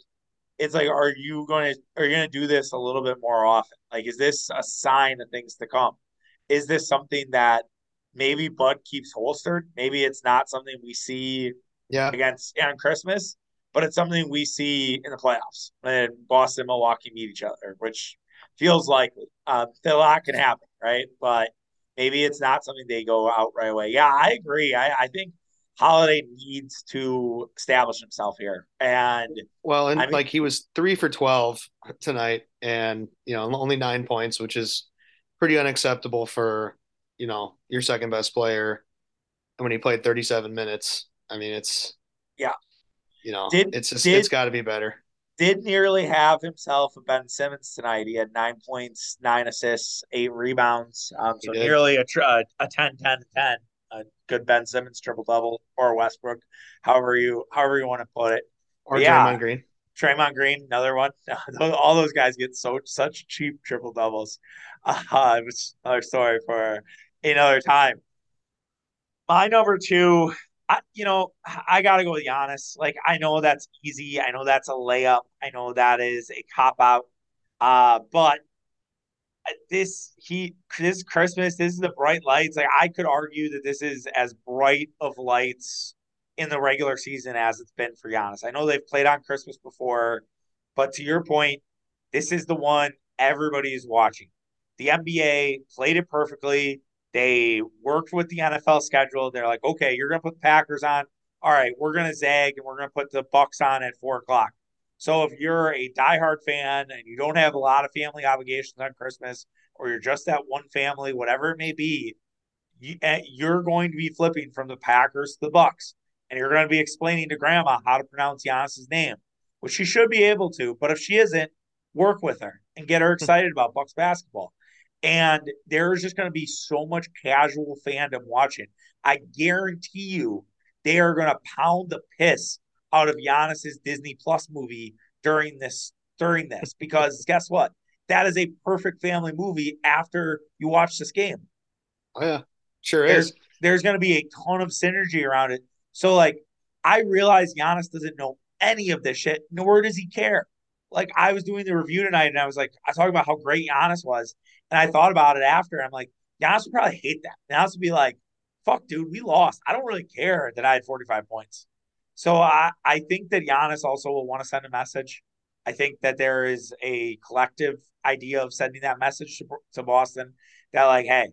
[0.60, 3.18] it's like, are you going to are you going to do this a little bit
[3.22, 3.78] more often?
[3.92, 5.98] Like, is this a sign of things to come?
[6.50, 7.66] Is this something that
[8.14, 9.70] maybe Bud keeps holstered?
[9.76, 11.54] Maybe it's not something we see
[11.90, 13.38] Yeah, against on Christmas,
[13.74, 17.76] but it's something we see in the playoffs when Boston and Milwaukee meet each other,
[17.80, 18.18] which
[18.58, 19.26] feels likely.
[19.48, 21.06] Um, a lot can happen, right?
[21.20, 21.50] But
[21.98, 23.90] maybe it's not something they go out right away.
[23.90, 24.76] Yeah, I agree.
[24.76, 25.34] I, I think
[25.80, 29.32] Holiday needs to establish himself here, and
[29.64, 31.68] Well, and I mean- like he was three for 12
[32.00, 34.88] tonight and, you know, only nine points, which is
[35.40, 36.78] pretty unacceptable for,
[37.18, 38.86] you know, your second best player.
[39.58, 41.96] And when he played 37 minutes, I mean, it's,
[42.38, 42.54] Yeah.
[43.24, 44.96] You know, Did- it's just, did- it's got to be better.
[45.38, 48.08] did nearly have himself a Ben Simmons tonight.
[48.08, 51.12] He had nine points, nine assists, eight rebounds.
[51.18, 53.58] Um, so nearly a, a a 10 10 10.
[53.92, 56.40] A good Ben Simmons triple double or Westbrook,
[56.82, 58.44] however you however you want to put it.
[58.86, 59.26] Or Yeah.
[59.26, 59.64] Draymond Green.
[60.00, 61.12] Draymond Green, another one.
[61.62, 64.40] All those guys get so such cheap triple doubles.
[64.86, 66.84] Uh, it was another story for
[67.24, 68.02] another time.
[69.30, 70.34] My number two,
[70.70, 71.34] I, you know,
[71.68, 72.78] I got to go with Giannis.
[72.78, 74.20] Like, I know that's easy.
[74.20, 75.22] I know that's a layup.
[75.42, 77.06] I know that is a cop out.
[77.60, 78.40] Uh, but
[79.70, 82.56] this he this Christmas, this is the bright lights.
[82.56, 85.96] Like, I could argue that this is as bright of lights
[86.38, 88.46] in the regular season as it's been for Giannis.
[88.46, 90.24] I know they've played on Christmas before,
[90.76, 91.62] but to your point,
[92.12, 94.30] this is the one everybody is watching.
[94.78, 96.82] The NBA played it perfectly.
[97.14, 99.32] They worked with the NFL schedule.
[99.32, 101.06] They're like, okay, you're gonna put the Packers on.
[101.42, 104.52] All right, we're gonna zag and we're gonna put the Bucks on at four o'clock.
[104.98, 108.80] So if you're a diehard fan and you don't have a lot of family obligations
[108.80, 109.46] on Christmas,
[109.76, 112.16] or you're just that one family, whatever it may be,
[113.02, 115.96] eh, you're going to be flipping from the Packers to the Bucks,
[116.30, 119.16] and you're going to be explaining to Grandma how to pronounce Giannis's name,
[119.60, 120.78] which she should be able to.
[120.80, 121.52] But if she isn't,
[121.94, 124.54] work with her and get her excited about Bucks basketball.
[125.04, 128.68] And there's just going to be so much casual fandom watching.
[129.04, 130.46] I guarantee you,
[130.86, 132.60] they are going to pound the piss
[132.94, 137.74] out of Giannis's Disney Plus movie during this during this because guess what?
[138.08, 141.48] That is a perfect family movie after you watch this game.
[142.16, 142.42] Oh yeah,
[142.82, 143.34] sure there's, is.
[143.62, 145.62] There's going to be a ton of synergy around it.
[145.92, 146.38] So like,
[146.84, 150.48] I realize Giannis doesn't know any of this shit, nor does he care.
[150.94, 153.26] Like I was doing the review tonight, and I was like, I was talking about
[153.26, 154.36] how great Giannis was,
[154.72, 155.82] and I thought about it after.
[155.82, 157.36] I'm like, Giannis would probably hate that.
[157.52, 158.18] Giannis would be like,
[158.66, 159.62] "Fuck, dude, we lost.
[159.68, 161.68] I don't really care that I had 45 points."
[162.16, 165.24] So I I think that Giannis also will want to send a message.
[165.66, 167.76] I think that there is a collective
[168.06, 170.34] idea of sending that message to, to Boston
[170.74, 171.30] that like, hey,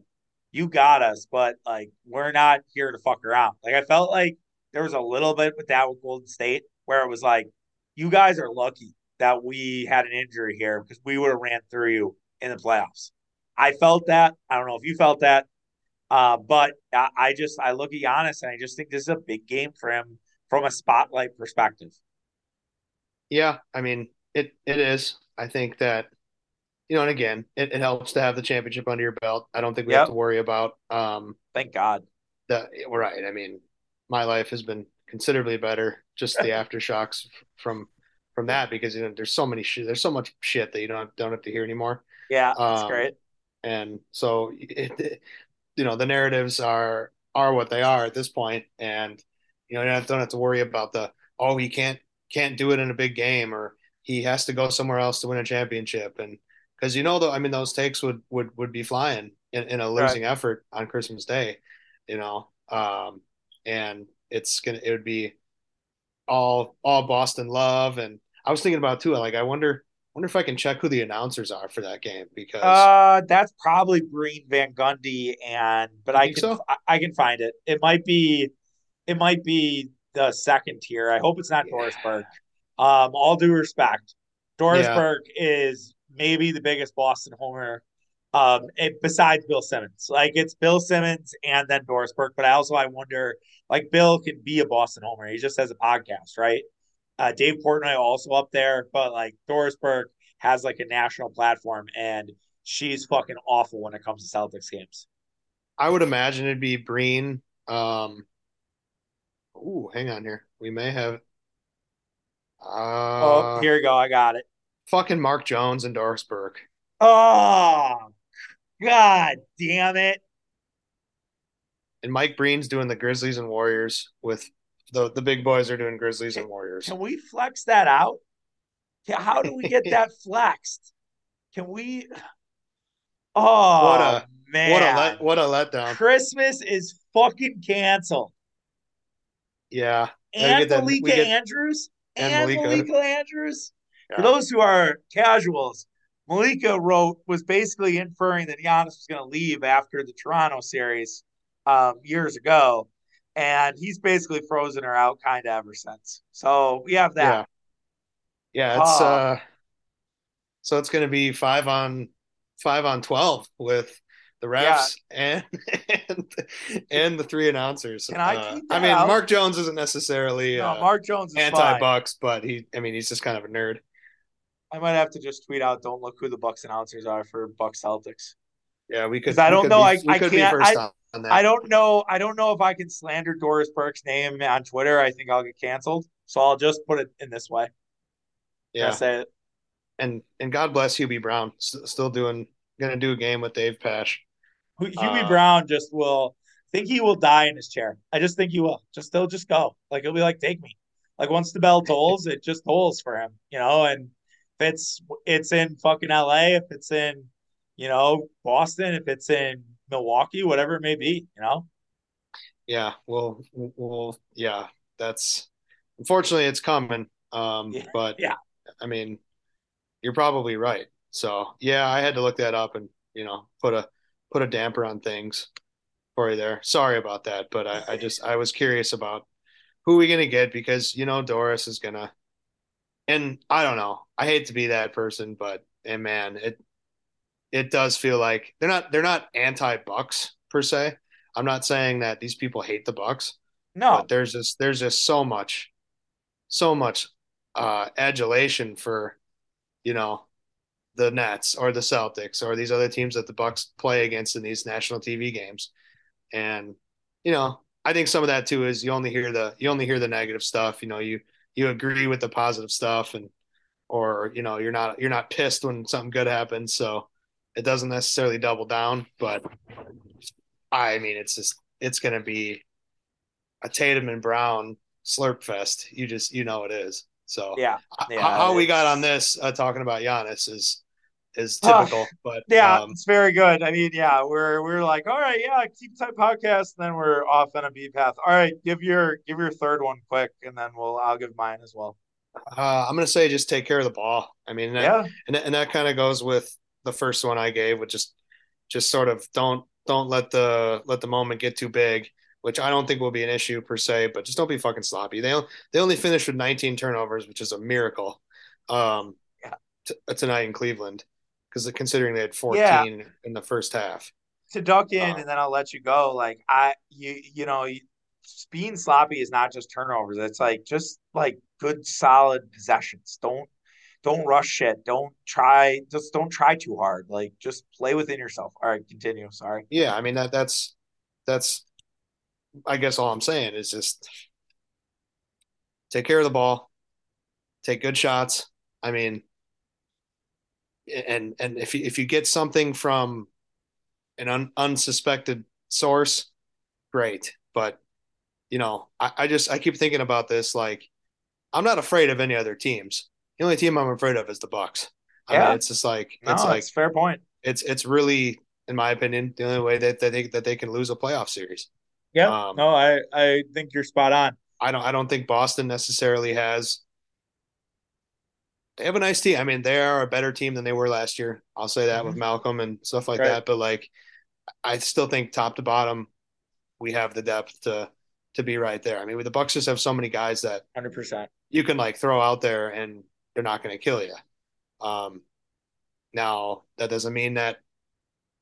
[0.53, 3.57] you got us, but like we're not here to fuck around.
[3.65, 4.37] Like I felt like
[4.73, 7.49] there was a little bit with that with Golden State where it was like,
[7.95, 11.61] you guys are lucky that we had an injury here because we would have ran
[11.71, 13.13] through you in the playoffs.
[13.57, 14.35] I felt that.
[14.49, 15.47] I don't know if you felt that.
[16.11, 19.09] Uh, but I, I just I look at Giannis and I just think this is
[19.09, 21.93] a big game for him from a spotlight perspective.
[23.29, 25.17] Yeah, I mean it it is.
[25.39, 26.07] I think that
[26.89, 29.49] you know, and again, it, it helps to have the championship under your belt.
[29.55, 30.01] I don't think we yep.
[30.01, 32.03] have to worry about um thank God.
[32.49, 33.25] That we're right.
[33.25, 33.61] I mean,
[34.09, 37.87] my life has been considerably better just the aftershocks from
[38.41, 40.89] from that because you know there's so many shit there's so much shit that you
[40.89, 42.03] don't don't have to hear anymore.
[42.31, 43.15] Yeah, that's um, great.
[43.63, 45.23] And so it, it,
[45.77, 49.23] you know the narratives are are what they are at this point, and
[49.69, 51.99] you know you don't have, don't have to worry about the oh he can't
[52.33, 55.29] can't do it in a big game or he has to go somewhere else to
[55.29, 56.39] win a championship and
[56.81, 59.81] because you know though I mean those takes would would would be flying in, in
[59.81, 60.31] a losing right.
[60.31, 61.59] effort on Christmas Day,
[62.07, 63.21] you know, um,
[63.67, 65.35] and it's gonna it would be
[66.27, 70.37] all all Boston love and I was thinking about too like I wonder wonder if
[70.37, 74.45] I can check who the announcers are for that game because uh that's probably Breen
[74.49, 76.61] Van Gundy and but I can so?
[76.69, 77.55] I, I, can find it.
[77.67, 78.51] It might be
[79.07, 81.11] it might be the second tier.
[81.11, 81.73] I hope it's not yeah.
[81.73, 82.25] Doris Burke.
[82.79, 84.15] Um, all due respect,
[84.59, 84.95] Doris yeah.
[84.95, 87.83] Burke is maybe the biggest Boston homer
[88.33, 90.07] um, it, besides Bill Simmons.
[90.09, 92.35] Like it's Bill Simmons and then Doris Burke.
[92.37, 93.37] But I also I wonder,
[93.69, 95.29] like Bill can be a Boston homer.
[95.29, 96.63] He just has a podcast, right?
[97.21, 101.87] Uh, Dave Portnoy also up there, but like Doris Burke has like a national platform,
[101.95, 102.33] and
[102.65, 105.07] she's fucking awful when it comes to Celtics games.
[105.79, 107.43] I would imagine it'd be Breen.
[107.69, 108.25] Um,
[109.55, 110.47] ooh, hang on here.
[110.61, 111.21] We may have
[112.63, 113.95] uh, oh, here we go.
[113.95, 114.45] I got it.
[114.91, 116.61] Fucking Mark Jones and Doris Burke.
[117.01, 117.97] Oh,
[118.83, 120.23] God damn it.
[122.03, 124.49] And Mike Breen's doing the Grizzlies and Warriors with
[124.93, 126.87] the the big boys are doing Grizzlies and Warriors.
[126.87, 128.19] Can we flex that out?
[129.09, 130.93] How do we get that flexed?
[131.55, 132.09] Can we?
[133.37, 134.73] Oh, what a man!
[134.73, 135.95] What a let, what a letdown!
[135.95, 138.33] Christmas is fucking canceled.
[139.71, 142.69] Yeah, and Malika get, Andrews and, and Malika.
[142.69, 143.73] Malika Andrews.
[144.11, 144.17] Yeah.
[144.17, 145.87] For those who are casuals,
[146.29, 151.23] Malika wrote was basically inferring that Giannis was going to leave after the Toronto series
[151.67, 152.89] um, years ago,
[153.41, 156.23] and he's basically frozen her out kind of ever since.
[156.33, 157.49] So we have that.
[158.53, 159.39] Yeah, yeah it's uh, uh
[160.63, 162.11] so it's going to be five on
[162.63, 163.99] five on twelve with
[164.43, 165.43] the refs yeah.
[165.49, 166.33] and and
[166.91, 168.07] and the three announcers.
[168.07, 168.37] Can I?
[168.37, 169.09] Uh, I mean, out?
[169.09, 172.67] Mark Jones isn't necessarily no, uh, Mark Jones anti Bucks, but he.
[172.75, 173.79] I mean, he's just kind of a nerd.
[174.73, 177.49] I might have to just tweet out, "Don't look who the Bucks announcers are for
[177.49, 178.35] Bucks Celtics."
[178.91, 179.39] Yeah, we could.
[179.39, 179.79] I don't know.
[179.79, 180.63] Be, I, I can't.
[180.63, 180.91] I,
[181.31, 182.05] I don't know.
[182.09, 185.01] I don't know if I can slander Doris Burke's name on Twitter.
[185.01, 186.07] I think I'll get canceled.
[186.27, 187.69] So I'll just put it in this way.
[188.73, 189.29] Yeah, say it.
[189.99, 192.47] And and God bless Hubie Brown, still doing
[192.81, 194.19] gonna do a game with Dave Pasch.
[194.81, 196.37] Hubie uh, Brown just will
[196.73, 197.99] think he will die in his chair.
[198.13, 198.83] I just think he will.
[198.95, 199.77] Just he'll just go.
[199.91, 200.77] Like he'll be like, take me.
[201.19, 204.09] Like once the bell tolls, it just tolls for him, you know, and
[204.59, 207.25] if it's it's in fucking LA, if it's in,
[207.81, 211.67] you know, Boston, if it's in Milwaukee, whatever it may be, you know.
[212.67, 214.67] Yeah, well, well, yeah,
[214.99, 215.49] that's
[215.99, 217.07] unfortunately it's coming.
[217.33, 218.35] Um, yeah, but yeah,
[218.83, 219.19] I mean,
[220.03, 220.89] you're probably right.
[221.11, 223.89] So yeah, I had to look that up and you know put a
[224.31, 225.49] put a damper on things
[226.17, 226.61] for you there.
[226.63, 229.27] Sorry about that, but I, I just I was curious about
[229.87, 232.13] who we gonna get because you know Doris is gonna
[233.09, 234.03] and I don't know.
[234.19, 236.63] I hate to be that person, but and man, it
[237.53, 240.97] it does feel like they're not they're not anti Bucks per se.
[241.37, 243.35] I'm not saying that these people hate the Bucks.
[243.75, 245.73] No, but there's just there's just so much,
[246.49, 247.09] so much
[247.55, 249.17] uh, adulation for,
[249.85, 250.25] you know,
[250.97, 254.43] the Nets or the Celtics or these other teams that the Bucks play against in
[254.43, 255.71] these national TV games.
[256.33, 256.75] And
[257.25, 259.87] you know, I think some of that too is you only hear the you only
[259.87, 260.83] hear the negative stuff.
[260.83, 261.21] You know, you
[261.55, 263.31] you agree with the positive stuff and
[263.89, 266.75] or you know you're not you're not pissed when something good happens.
[266.75, 267.09] So
[267.57, 269.45] it doesn't necessarily double down, but
[270.73, 272.63] I mean it's just it's gonna be
[273.63, 275.89] a Tatum and Brown slurp fest.
[275.93, 277.07] You just you know it is.
[277.27, 277.79] So yeah,
[278.09, 280.83] yeah how, we got on this uh, talking about Giannis is
[281.37, 283.63] is typical, but yeah, um, it's very good.
[283.63, 287.25] I mean, yeah, we're we're like, all right, yeah, keep type podcast, and then we're
[287.27, 288.15] off on a B path.
[288.27, 291.59] All right, give your give your third one quick, and then we'll I'll give mine
[291.63, 291.97] as well.
[292.57, 294.29] Uh, I'm gonna say just take care of the ball.
[294.47, 296.53] I mean, yeah, and and that kind of goes with
[296.85, 298.15] the first one I gave, which just
[298.69, 302.11] just sort of don't don't let the let the moment get too big
[302.43, 304.83] which I don't think will be an issue per se, but just don't be fucking
[304.83, 305.21] sloppy.
[305.21, 305.39] They
[305.73, 308.21] they only finished with 19 turnovers, which is a miracle.
[308.69, 309.55] Um, yeah.
[309.87, 311.05] t- tonight in Cleveland,
[311.49, 313.05] because considering they had 14 yeah.
[313.25, 314.11] in the first half.
[314.53, 316.15] To duck in, um, and then I'll let you go.
[316.15, 317.67] Like I, you, you know,
[318.51, 320.19] being sloppy is not just turnovers.
[320.19, 323.19] It's like just like good, solid possessions.
[323.23, 323.49] Don't
[324.03, 324.85] don't rush shit.
[324.85, 325.81] Don't try.
[325.91, 327.07] Just don't try too hard.
[327.09, 328.53] Like just play within yourself.
[328.63, 329.29] All right, continue.
[329.31, 329.67] Sorry.
[329.71, 330.75] Yeah, I mean that that's
[331.27, 331.65] that's
[332.67, 334.09] I guess all I'm saying is just
[335.91, 336.71] take care of the ball,
[337.63, 338.47] take good shots.
[338.83, 339.23] I mean,
[341.07, 343.29] and and if you, if you get something from
[344.19, 346.31] an un, unsuspected source,
[346.93, 347.35] great.
[347.55, 347.79] But
[348.49, 350.55] you know, I, I just I keep thinking about this.
[350.55, 350.89] Like,
[351.53, 353.10] I'm not afraid of any other teams.
[353.41, 354.91] The only team I'm afraid of is the Bucks.
[355.27, 355.45] I yeah.
[355.47, 357.23] mean, it's just like it's like fair point.
[357.43, 358.39] It's it's really,
[358.69, 361.31] in my opinion, the only way that, that they that they can lose a playoff
[361.31, 361.71] series.
[362.13, 362.29] Yeah.
[362.29, 364.37] Um, no, I I think you're spot on.
[364.61, 366.81] I don't I don't think Boston necessarily has.
[368.77, 369.39] They have a nice team.
[369.39, 371.43] I mean, they are a better team than they were last year.
[371.57, 372.09] I'll say that mm-hmm.
[372.09, 373.29] with Malcolm and stuff like right.
[373.29, 373.47] that.
[373.47, 373.89] But like,
[374.63, 376.09] I still think top to bottom,
[376.79, 377.91] we have the depth to
[378.35, 379.01] to be right there.
[379.01, 381.97] I mean, the Bucks just have so many guys that hundred percent you can like
[381.97, 383.03] throw out there and
[383.35, 384.15] they're not going to kill you.
[384.81, 385.23] Um,
[386.13, 387.59] now that doesn't mean that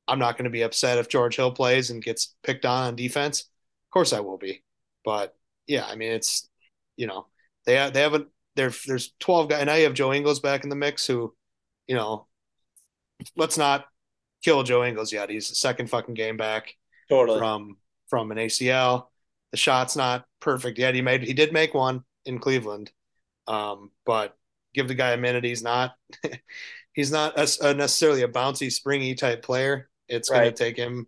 [0.07, 2.95] I'm not going to be upset if George Hill plays and gets picked on on
[2.95, 3.41] defense.
[3.41, 4.63] Of course I will be.
[5.05, 5.35] But
[5.67, 6.49] yeah, I mean it's
[6.97, 7.27] you know,
[7.65, 10.69] they have, they haven't there there's 12 guys and I have Joe Ingles back in
[10.69, 11.33] the mix who,
[11.87, 12.27] you know,
[13.37, 13.85] let's not
[14.43, 15.29] kill Joe Ingles yet.
[15.29, 16.75] He's the second fucking game back
[17.09, 17.77] totally from
[18.09, 19.07] from an ACL.
[19.51, 20.95] The shot's not perfect yet.
[20.95, 22.91] He made he did make one in Cleveland.
[23.47, 24.35] Um, but
[24.73, 25.43] give the guy a minute.
[25.43, 25.93] He's not
[26.93, 29.89] he's not a, a necessarily a bouncy, springy type player.
[30.07, 30.39] It's right.
[30.39, 31.07] going to take him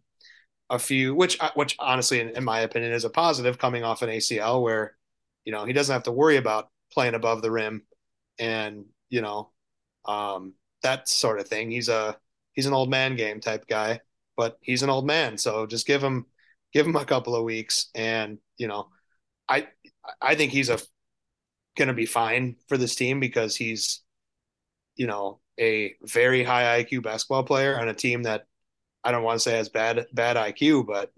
[0.70, 4.02] a few, which uh, which honestly, in, in, my opinion, is a positive coming off
[4.02, 4.96] an ACL where
[5.46, 7.84] you know he doesn't have to worry about playing above the rim
[8.40, 9.52] and you know
[10.06, 10.54] um,
[10.84, 11.72] that sort of thing.
[11.72, 12.18] He's a
[12.54, 14.00] he's an old man game type guy,
[14.38, 16.26] but he's an old man, so just give him
[16.74, 18.90] give him a couple of weeks, and you know,
[19.50, 19.68] I
[20.22, 20.80] I think he's a
[21.78, 24.02] going to be fine for this team because he's
[24.96, 28.46] you know a very high IQ basketball player on a team that
[29.04, 31.12] I don't want to say has bad bad IQ, but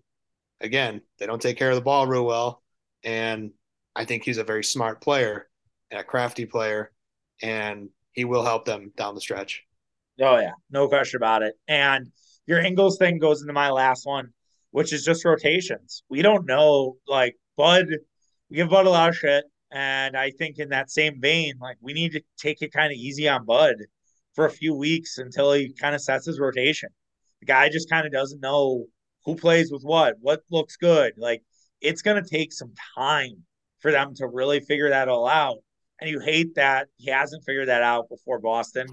[0.62, 2.62] again, they don't take care of the ball real well.
[3.04, 3.52] And
[3.96, 5.48] I think he's a very smart player
[5.92, 6.92] and a crafty player,
[7.42, 9.64] and he will help them down the stretch.
[10.22, 11.56] Oh yeah, no question about it.
[11.68, 12.12] And
[12.46, 14.30] your Ingles thing goes into my last one,
[14.72, 16.04] which is just rotations.
[16.10, 17.88] We don't know, like Bud,
[18.50, 19.46] we give Bud a lot of shit.
[19.74, 22.98] And I think in that same vein, like we need to take it kind of
[22.98, 23.76] easy on Bud
[24.36, 26.90] for a few weeks until he kind of sets his rotation.
[27.40, 28.86] The guy just kind of doesn't know
[29.26, 31.14] who plays with what, what looks good.
[31.18, 31.42] Like
[31.82, 33.44] it's going to take some time
[33.80, 35.58] for them to really figure that all out.
[36.00, 38.88] And you hate that he hasn't figured that out before Boston.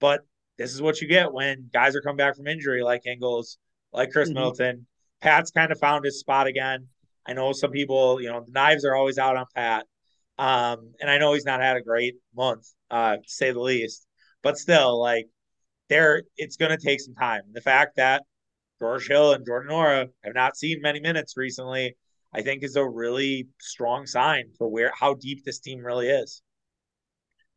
[0.00, 0.22] But
[0.56, 3.58] this is what you get when guys are coming back from injury, like Ingles,
[3.92, 4.34] like Khris mm-hmm.
[4.34, 4.86] Middleton.
[5.20, 6.88] Pat's kind of found his spot again.
[7.26, 9.86] I know some people, you know, the knives are always out on Pat.
[10.42, 14.04] Um, and I know he's not had a great month, uh, to say the least.
[14.42, 15.28] But still, like
[15.88, 17.42] there it's going to take some time.
[17.52, 18.24] The fact that
[18.80, 21.96] George Hill and Jordan Nwora have not seen many minutes recently,
[22.34, 26.42] I think is a really strong sign for where how deep this team really is.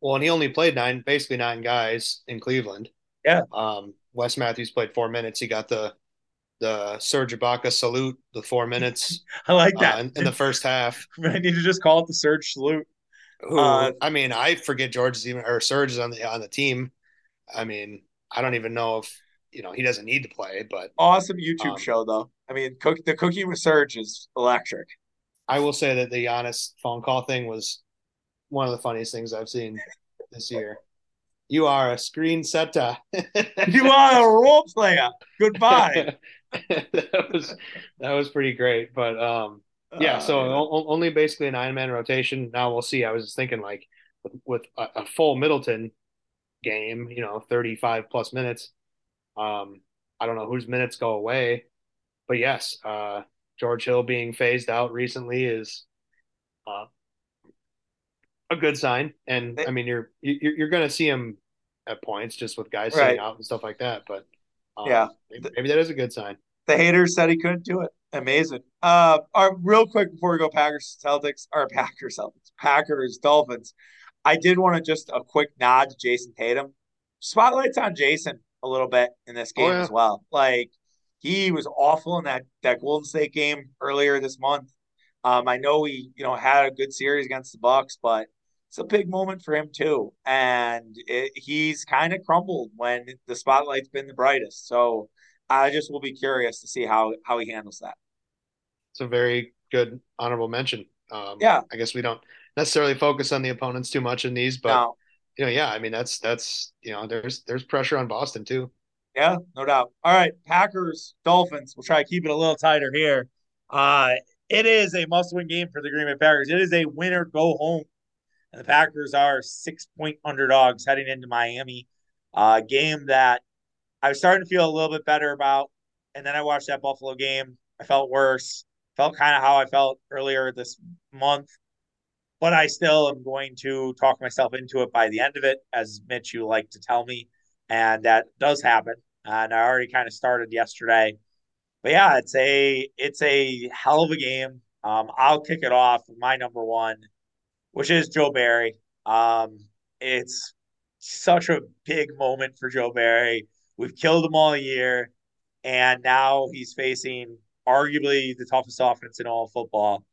[0.00, 2.88] Well, and he only played nine, basically nine guys in Cleveland.
[3.24, 3.40] Yeah.
[3.52, 5.40] Um, Wes Matthews played four minutes.
[5.40, 5.94] He got the
[6.60, 9.22] the Serge Ibaka salute, the four minutes.
[9.46, 11.06] I like that uh, in, in, the first half.
[11.24, 12.86] I need to just call it the Serge salute.
[13.40, 16.40] Who, uh, I mean, I forget George is even or Serge is on the on
[16.40, 16.90] the team.
[17.54, 18.02] I mean,
[18.32, 19.20] I don't even know if
[19.52, 22.30] you know he doesn't need to play, but awesome YouTube um, show though.
[22.48, 24.88] I mean, cook, the cookie with Serge is electric.
[25.48, 27.82] I will say that the Giannis phone call thing was
[28.48, 29.78] one of the funniest things I've seen
[30.32, 30.78] this year.
[31.48, 32.96] You are a screen setter.
[33.68, 35.10] you are a role player.
[35.38, 36.16] Goodbye.
[36.92, 37.54] that was
[38.00, 38.94] that was pretty great.
[38.94, 39.62] But um,
[39.98, 40.18] yeah.
[40.18, 42.50] So Uh, o- only basically a nine man rotation.
[42.52, 43.04] Now we'll see.
[43.04, 43.86] I was just thinking like
[44.24, 45.92] with, with a, a full Middleton
[46.62, 48.72] game, you know, thirty five plus minutes.
[49.36, 49.82] Um,
[50.20, 51.66] I don't know whose minutes go away,
[52.28, 53.22] but yes, uh,
[53.58, 55.84] George Hill being phased out recently is
[56.66, 56.86] uh,
[58.50, 59.14] a good sign.
[59.26, 61.38] And I mean, you're you're, you're going to see him
[61.86, 63.08] at points just with guys Right.
[63.08, 64.02] sitting out and stuff like that.
[64.06, 64.26] But
[64.76, 65.08] um, Yeah.
[65.30, 66.36] maybe, maybe that is a good sign.
[66.66, 67.90] The haters said he couldn't do it.
[68.12, 68.60] Amazing.
[68.82, 73.74] Uh, our, real quick before we go Packers Celtics or Packers Celtics Packers Dolphins,
[74.24, 76.74] I did want to just a quick nod to Jayson Tatum.
[77.20, 79.82] Spotlights on Jayson a little bit in this Oh, game yeah.
[79.82, 80.24] as well.
[80.32, 80.70] Like
[81.18, 84.70] he was awful in that that Golden State game earlier this month.
[85.24, 88.26] Um, I know he you know had a good series against the Bucks, but
[88.68, 93.34] it's a big moment for him too, and it, he's kind of crumbled when the
[93.36, 94.68] spotlight's been the brightest.
[94.68, 95.08] So
[95.48, 97.96] I just will be curious to see how how he handles that.
[98.92, 100.86] It's a very good honorable mention.
[101.10, 101.62] Um, Yeah.
[101.72, 102.20] I guess we don't
[102.56, 104.94] necessarily focus on the opponents too much in these, but Now,
[105.36, 108.70] you know, yeah, I mean that's that's you know, there's there's pressure on Boston too.
[109.14, 109.92] yeah, no doubt.
[110.04, 111.74] All right, Packers Dolphins.
[111.76, 113.28] We'll try to keep it a little tighter here.
[113.70, 114.14] Uh,
[114.48, 116.48] it is a must-win game for the Green Bay Packers.
[116.48, 117.84] It is a winner go home,
[118.52, 121.88] and the Packers are six-point underdogs heading into Miami.
[122.34, 123.42] Uh, game that
[124.02, 125.70] I was starting to feel a little bit better about,
[126.14, 127.58] and then I watched that Buffalo game.
[127.80, 128.64] I felt worse.
[128.96, 130.78] Felt kind of how I felt earlier this
[131.12, 131.48] month.
[132.40, 135.58] but I still am going to talk myself into it by the end of it,
[135.72, 137.28] as Mitch, you like to tell me.
[137.68, 138.94] And that does happen.
[139.24, 141.16] And I already kind of started yesterday.
[141.82, 144.62] But yeah, it's a it's a hell of a game.
[144.84, 146.96] Um, I'll kick it off with my number one,
[147.72, 148.74] which is Joe Barry.
[149.06, 149.58] Um,
[150.00, 150.54] it's
[150.98, 153.48] such a big moment for Joe Barry.
[153.76, 155.10] We've killed him all year,
[155.64, 160.04] and now he's facing arguably the toughest offense in all football.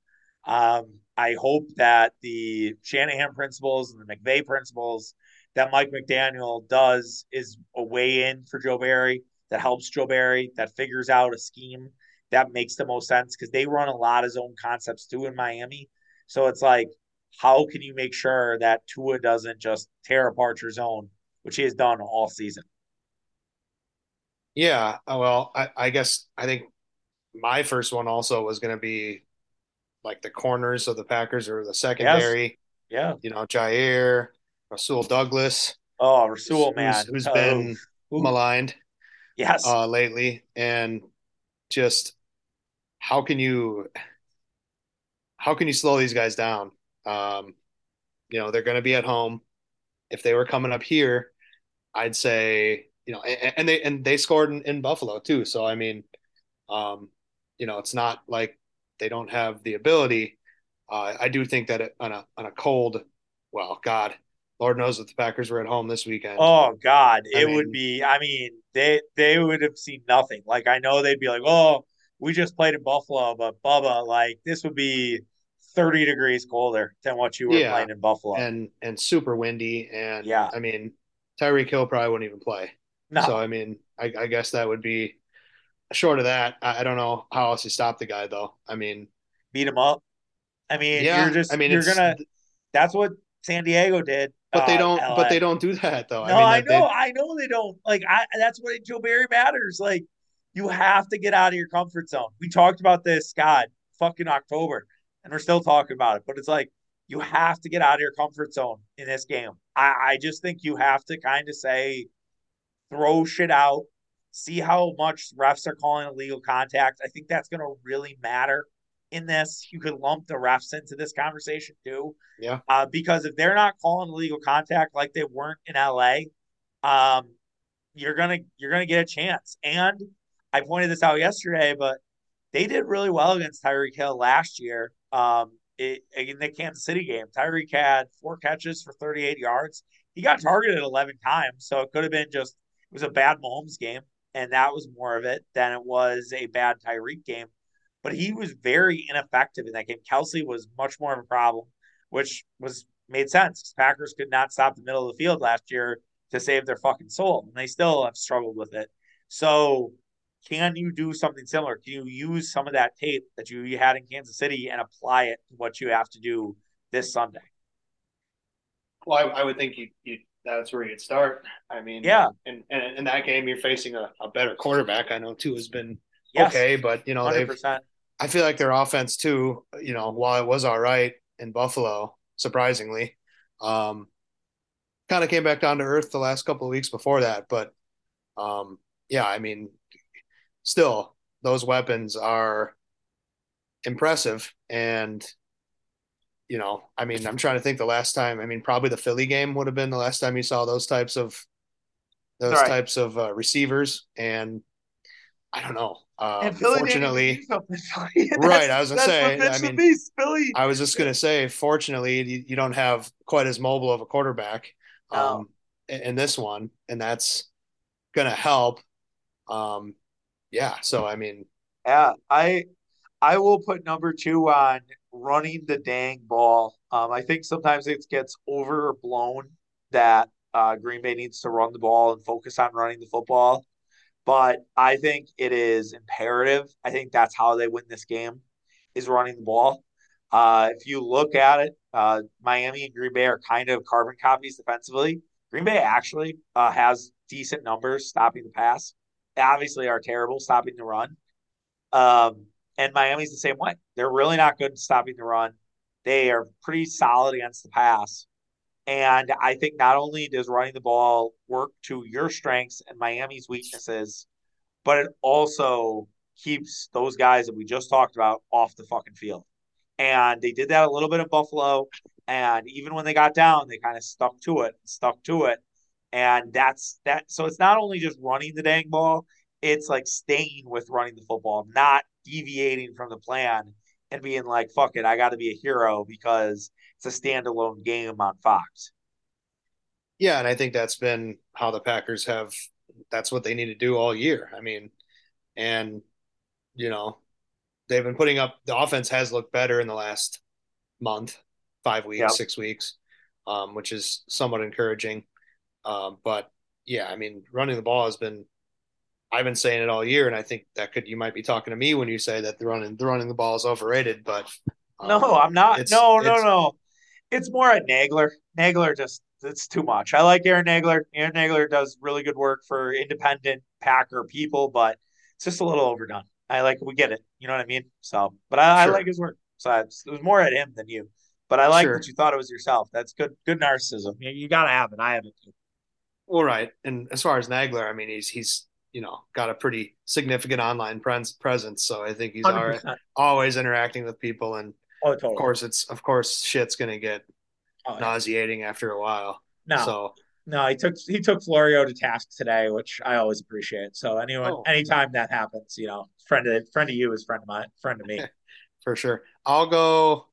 [0.46, 5.14] Um, I hope that the Shanahan principles and the McVay principles
[5.56, 10.52] that Mike McDaniel does is a way in for Joe Barry that helps Joe Barry,
[10.56, 11.90] that figures out a scheme
[12.32, 15.36] that makes the most sense because they run a lot of zone concepts too in
[15.36, 15.90] Miami.
[16.26, 16.88] So it's like,
[17.38, 21.10] how can you make sure that Tua doesn't just tear apart your zone,
[21.44, 22.64] which he has done all season?
[24.56, 26.64] Yeah, uh, well, I, I guess I think
[27.34, 29.24] my first one also was going to be
[30.04, 32.60] like the corners of the Packers or the secondary.
[32.90, 33.16] Yeah.
[33.22, 34.28] You know, Jaire,
[34.70, 37.06] Rasul Douglas, Oh, Rasul, who's, man.
[37.10, 37.78] who's Oh, been
[38.14, 38.22] ooh.
[38.22, 38.76] maligned
[39.38, 39.66] yes.
[39.66, 41.02] uh, lately, and
[41.70, 42.14] just
[43.00, 43.90] how can you
[45.38, 46.72] how can you slow these guys down?
[47.06, 47.56] Um,
[48.30, 49.42] you know, they're going to be at home.
[50.10, 51.32] If they were coming up here,
[51.94, 55.46] I'd say you know, and, and they and they scored in, in Buffalo too.
[55.46, 56.04] So I mean,
[56.70, 57.10] um,
[57.58, 58.60] you know, it's not like
[59.00, 60.38] they don't have the ability.
[60.92, 63.04] Uh, I do think that it, on a on a cold,
[63.52, 64.16] well, God,
[64.60, 66.40] Lord knows if the Packers were at home this weekend.
[66.40, 68.04] Oh God, I it would be.
[68.04, 70.42] I mean, they they would have seen nothing.
[70.46, 71.86] Like I know they'd be like, "Oh,
[72.20, 75.22] we just played in Buffalo," but Bubba, like this would be
[75.76, 78.40] thirty degrees colder than what you were Yeah, playing in Buffalo.
[78.40, 80.50] and and super windy, and Yeah.
[80.54, 80.94] I mean,
[81.40, 82.72] Tyreek Hill probably wouldn't even play.
[83.14, 85.16] No, So I mean, I, I guess that would be
[85.92, 86.56] short of that.
[86.62, 88.56] I, I don't know how else you stop the guy though.
[88.68, 89.08] I mean,
[89.52, 90.04] beat him up.
[90.70, 92.16] I mean, yeah, you're just I mean, you're gonna.
[92.74, 93.12] That's what
[93.44, 94.34] San Diego did.
[94.52, 95.16] but they uh, don't, LA.
[95.16, 96.26] but they don't do that though.
[96.26, 97.78] No, I mean, I know, I know they don't.
[97.86, 99.78] Like, I that's what Joe Barry matters.
[99.80, 100.06] Like,
[100.54, 102.30] you have to get out of your comfort zone.
[102.40, 103.68] We talked about this, God,
[104.00, 104.88] fucking October,
[105.24, 106.24] and we're still talking about it.
[106.26, 106.72] But it's like
[107.08, 109.52] you have to get out of your comfort zone in this game.
[109.76, 112.08] I, I just think you have to kind of say,
[112.94, 113.84] throw shit out,
[114.32, 117.02] see how much refs are calling illegal contact.
[117.04, 118.66] I think that's going to really matter
[119.12, 119.68] in this.
[119.72, 122.16] You could lump the refs into this conversation too.
[122.40, 122.60] Yeah.
[122.68, 126.18] Uh, because if they're not calling illegal contact like they weren't in LA,
[126.84, 127.30] um,
[127.94, 129.58] you're gonna you're gonna get a chance.
[129.64, 130.00] And
[130.52, 132.00] I pointed this out yesterday, but
[132.52, 134.92] they did really well against Tyreek Hill last year.
[135.12, 139.84] Um, it, in the Kansas City game, Tyreek had four catches for 38 yards.
[140.14, 142.56] He got targeted 11 times, so it could have been just
[142.94, 144.02] was a bad Mahomes game,
[144.34, 147.48] and that was more of it than it was a bad Tyreek game.
[148.04, 150.00] But he was very ineffective in that game.
[150.10, 151.66] Kelce was much more of a problem,
[152.10, 153.74] which was made sense.
[153.78, 156.00] Packers could not stop the middle of the field last year
[156.32, 158.90] to save their fucking soul, and they still have struggled with it.
[159.28, 159.94] So,
[160.50, 161.78] can you do something similar?
[161.78, 165.26] Can you use some of that tape that you had in Kansas City and apply
[165.26, 166.58] it to what you have to do
[166.92, 167.40] this Sunday?
[169.06, 171.46] Well, I, I would think you you that's where you'd start.
[171.70, 172.28] I mean, Yeah.
[172.46, 175.12] and, and in that game, you're facing a, a better quarterback.
[175.12, 175.98] I know Tua has been
[176.34, 176.52] Yes.
[176.52, 177.50] okay, but you know they've.
[178.20, 179.66] I feel like their offense too.
[179.82, 183.18] You know, while it was all right in Buffalo, surprisingly,
[183.62, 184.08] um,
[185.10, 187.46] kind of came back down to earth the last couple of weeks before that.
[187.50, 187.72] But
[188.36, 188.80] um,
[189.10, 189.70] yeah, I mean,
[190.64, 192.74] still those weapons are
[193.84, 195.24] impressive and
[196.54, 198.40] you know, I mean, I'm trying to think the last time.
[198.40, 200.86] I mean, probably the Philly game would have been the last time you saw those
[200.86, 201.44] types of
[202.40, 202.68] those Right.
[202.68, 204.62] types of uh, receivers, and
[205.54, 205.98] I don't know.
[206.20, 207.78] Uh, And Philly fortunately, even do something.
[207.78, 208.32] Philly.
[208.36, 210.52] Right, I was gonna say, I mean, beast, Philly.
[210.54, 214.06] I was just gonna say, fortunately, you, you don't have quite as mobile of a
[214.06, 214.74] quarterback
[215.12, 215.20] No.
[215.40, 215.50] um,
[215.90, 217.46] in, in this one, and that's
[218.16, 218.82] gonna help.
[219.50, 219.96] Um,
[220.52, 220.78] yeah.
[220.82, 221.46] So I mean,
[221.86, 222.66] Yeah, I
[223.22, 224.82] I will put number two on
[225.14, 226.76] running the dang ball.
[226.92, 229.50] Um, I think sometimes it gets overblown
[229.92, 233.66] that uh, Green Bay needs to run the ball and focus on running the football.
[234.26, 236.68] But I think it is imperative.
[236.84, 238.42] I think that's how they win this game
[238.96, 239.84] is running the ball.
[240.32, 244.16] Uh, if you look at it, uh, Miami and Green Bay are kind of carbon
[244.22, 245.22] copies defensively.
[245.52, 248.94] Green Bay actually uh, has decent numbers stopping the pass.
[249.36, 251.18] They obviously are terrible stopping the run.
[251.92, 252.48] Um,
[252.78, 253.76] and Miami's the same way.
[253.96, 255.54] They're really not good at stopping the run.
[256.06, 258.26] They are pretty solid against the pass.
[258.86, 263.48] And I think not only does running the ball work to your strengths and Miami's
[263.48, 264.28] weaknesses,
[264.84, 266.08] but it also
[266.38, 269.46] keeps those guys that we just talked about off the fucking field.
[269.98, 271.88] And they did that a little bit in Buffalo.
[272.28, 275.60] And even when they got down, they kind of stuck to it, stuck to it.
[276.12, 277.32] And that's that.
[277.32, 279.26] So it's not only just running the dang ball,
[279.62, 283.74] it's like staying with running the football, not deviating from the plan
[284.12, 287.84] and being like, fuck it, I got to be a hero because it's a standalone
[287.84, 288.92] game on Fox.
[290.20, 292.54] yeah, and I think that's been how the Packers have.
[293.12, 294.50] That's what they need to do all year.
[294.56, 294.92] I mean,
[295.58, 296.02] and
[296.76, 297.20] you know,
[297.90, 298.58] they've been putting up.
[298.66, 300.42] The offense has looked better in the last
[301.02, 301.38] month,
[301.84, 302.32] five weeks, Yep.
[302.36, 302.96] six weeks,
[303.48, 305.26] um, which is somewhat encouraging.
[305.86, 306.52] Um, but
[306.86, 308.46] yeah, I mean, running the ball has been.
[309.34, 311.72] I've been saying it all year, and I think that could you might be talking
[311.72, 314.24] to me when you say that the running the running the ball is overrated.
[314.24, 314.50] But
[315.00, 315.80] um, No, I'm not.
[315.80, 316.72] it's- No, no, it's- no.
[317.32, 318.30] It's more at Nagler.
[318.58, 320.14] Nagler just it's too much.
[320.14, 321.02] I like Aaron Nagler.
[321.16, 325.00] Aaron Nagler does really good work for independent Packer people, but
[325.36, 326.24] it's just a little overdone.
[326.50, 327.22] I like we get it.
[327.40, 327.86] You know what I mean?
[328.02, 328.94] So, but I, Sure.
[328.94, 329.38] I like his work.
[329.58, 331.10] So it's, it was more at him than you.
[331.50, 331.98] But I like Sure.
[331.98, 332.90] that you thought it was yourself.
[332.94, 333.32] That's good.
[333.48, 334.14] Good narcissism.
[334.20, 335.00] You, you gotta have it.
[335.00, 335.54] I have it too.
[336.28, 336.70] Well, right.
[336.84, 340.62] And as far as Nagler, I mean, he's he's you know got a pretty significant
[340.62, 342.98] online presence, so I think he's all right, 100%.
[343.16, 344.74] always interacting with people, and
[345.04, 345.34] Oh, totally.
[345.34, 347.24] of course, it's of course shit's gonna get
[347.86, 348.00] Oh, yeah.
[348.00, 349.42] nauseating after a while.
[349.68, 350.14] No, So
[350.46, 353.96] no, he took he took Florio to task today, which I always appreciate.
[353.98, 354.62] So anyone, Oh.
[354.66, 358.00] anytime that happens, you know, friend of friend of you is friend of mine, friend
[358.00, 358.22] of me.
[358.84, 360.28] for sure, I'll go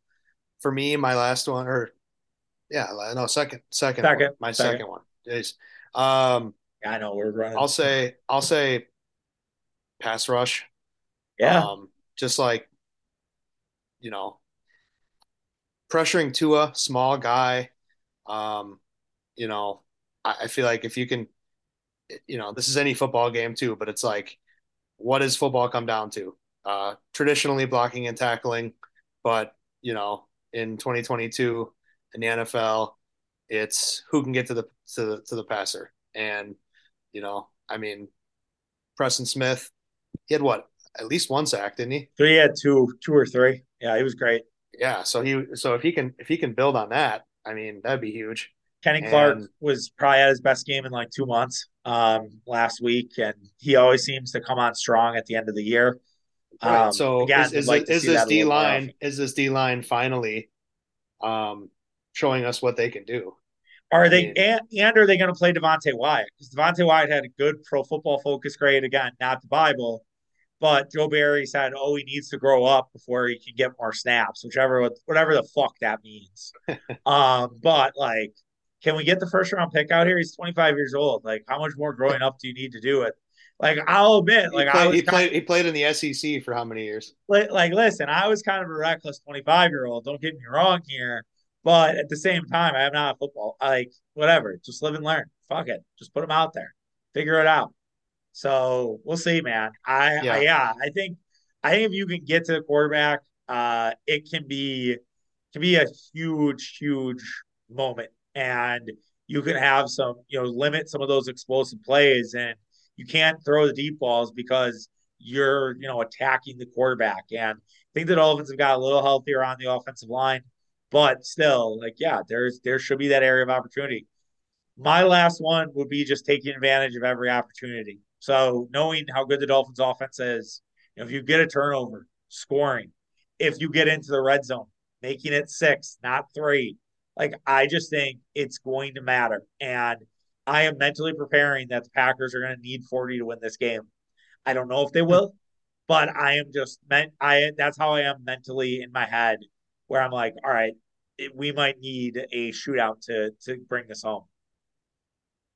[0.61, 0.97] for me.
[0.97, 1.91] My last one, or
[2.71, 2.87] yeah,
[3.17, 4.73] no, second, second, Second, one, my second.
[4.75, 5.55] second one is.
[5.93, 6.55] Um,
[6.85, 7.59] I know we're running.
[7.59, 8.87] I'll say, I'll say,
[10.01, 10.65] pass rush.
[11.39, 12.69] yeah, Um, just like,
[14.01, 14.39] you know,
[15.91, 17.71] pressuring Tua, small guy.
[18.29, 18.81] Um,
[19.37, 19.83] you know,
[20.25, 21.29] I, I feel like if you can,
[22.27, 24.39] you know, this is any football game too, but it's like,
[24.99, 26.37] what does football come down to?
[26.65, 28.75] Uh, traditionally blocking and tackling,
[29.25, 31.73] but you know, in 2022
[32.15, 32.99] in the NFL,
[33.49, 34.65] it's who can get to the
[34.95, 35.93] to the to the passer.
[36.15, 36.57] And
[37.13, 38.09] you know, I mean,
[38.97, 39.71] Preston Smith,
[40.27, 40.67] he had what
[40.99, 42.09] at least one sack, didn't he?
[42.17, 43.63] so he had two, two or three.
[43.81, 44.43] Yeah, he was great.
[44.79, 47.81] Yeah, so he so if he can if he can build on that, I mean,
[47.83, 48.51] that'd be huge.
[48.83, 52.81] Kenny Clark And- was probably at his best game in like two months um, last
[52.83, 55.99] week, and he always seems to come on strong at the end of the year.
[56.63, 56.87] Right.
[56.87, 60.51] Um, so again, is, is, like is this D line is this D line finally
[61.23, 61.71] um
[62.13, 63.35] showing us what they can do?
[63.93, 66.29] Are they and, and are they going to play Devonte Wyatt?
[66.39, 70.05] Because Devonte Wyatt had a good pro football focus grade again, not the Bible,
[70.61, 73.93] but Joe Barry said, "Oh, he needs to grow up before he can get more
[73.93, 76.53] snaps," whichever whatever the fuck that means.
[77.07, 78.33] um, but like,
[78.83, 80.19] can we get the first round pick out here?
[80.19, 81.25] He's 25 years old.
[81.25, 83.15] Like, how much more growing up do you need to do it?
[83.59, 86.45] Like, I'll admit, like he I played, was he played he played in the SEC
[86.45, 87.15] for how many years?
[87.29, 90.05] like, like, listen, I was kind of a reckless 25 year old.
[90.05, 91.25] Don't get me wrong here.
[91.63, 93.57] But at the same time, I'm not a football.
[93.61, 94.59] Like, whatever.
[94.65, 95.25] Just live and learn.
[95.49, 95.85] Fuck it.
[95.99, 96.75] Just put them out there.
[97.13, 97.75] Figure it out.
[98.33, 99.73] So we'll see, man.
[99.87, 100.35] I, Yeah.
[100.35, 101.19] I yeah, I think
[101.63, 104.97] I think if you can get to the quarterback, uh, it can be
[105.53, 107.23] can be a huge, huge
[107.69, 108.11] moment.
[108.35, 108.91] And
[109.27, 112.55] you can have some, you know, limit some of those explosive plays and
[112.97, 114.89] you can't throw the deep balls because
[115.19, 117.25] you're, you know, attacking the quarterback.
[117.37, 120.43] And I think the Dolphins have got a little healthier on the offensive line,
[120.91, 124.07] but still, like, yeah, there's there should be that area of opportunity.
[124.77, 128.01] My last one would be just taking advantage of every opportunity.
[128.19, 130.63] So knowing how good the Dolphins offense is,
[130.95, 132.93] you know, if you get a turnover, scoring.
[133.39, 134.67] If you get into the red zone,
[135.03, 136.77] making it six, not three.
[137.17, 139.43] Like I just think it's going to matter.
[139.61, 139.99] And
[140.47, 143.57] I am mentally preparing that the Packers are going to need 40 to win this
[143.57, 143.83] game.
[144.47, 145.35] I don't know if they will,
[145.87, 149.39] but I am just meant I that's how I am mentally in my head
[149.91, 150.75] where I'm like, all right,
[151.19, 154.23] it, we might need a shootout to to bring this home.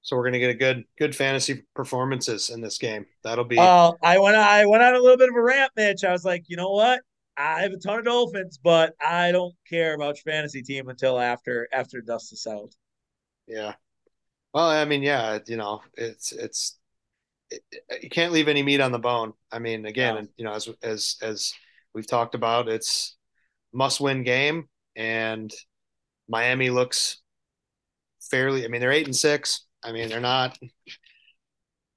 [0.03, 3.07] So we're gonna get a good good fantasy performances in this game.
[3.22, 3.59] That'll be.
[3.59, 6.03] Uh, I went I went on a little bit of a rant, Mitch.
[6.03, 7.01] I was like, you know what?
[7.37, 11.20] I have a ton of Dolphins, but I don't care about your fantasy team until
[11.20, 12.74] after after dust is settled.
[13.47, 13.74] Yeah.
[14.53, 16.76] Well, I mean, yeah, you know, it's it's
[17.51, 17.62] it,
[18.03, 19.32] you can't leave any meat on the bone.
[19.53, 20.26] I mean, again, no.
[20.37, 21.55] you know, as as as
[21.95, 23.16] we've talked about, it's
[23.74, 25.52] must win game, and
[26.28, 27.20] Miami looks
[28.30, 28.64] fairly.
[28.64, 29.66] I mean, they're eight and six.
[29.82, 30.58] I mean, they're not.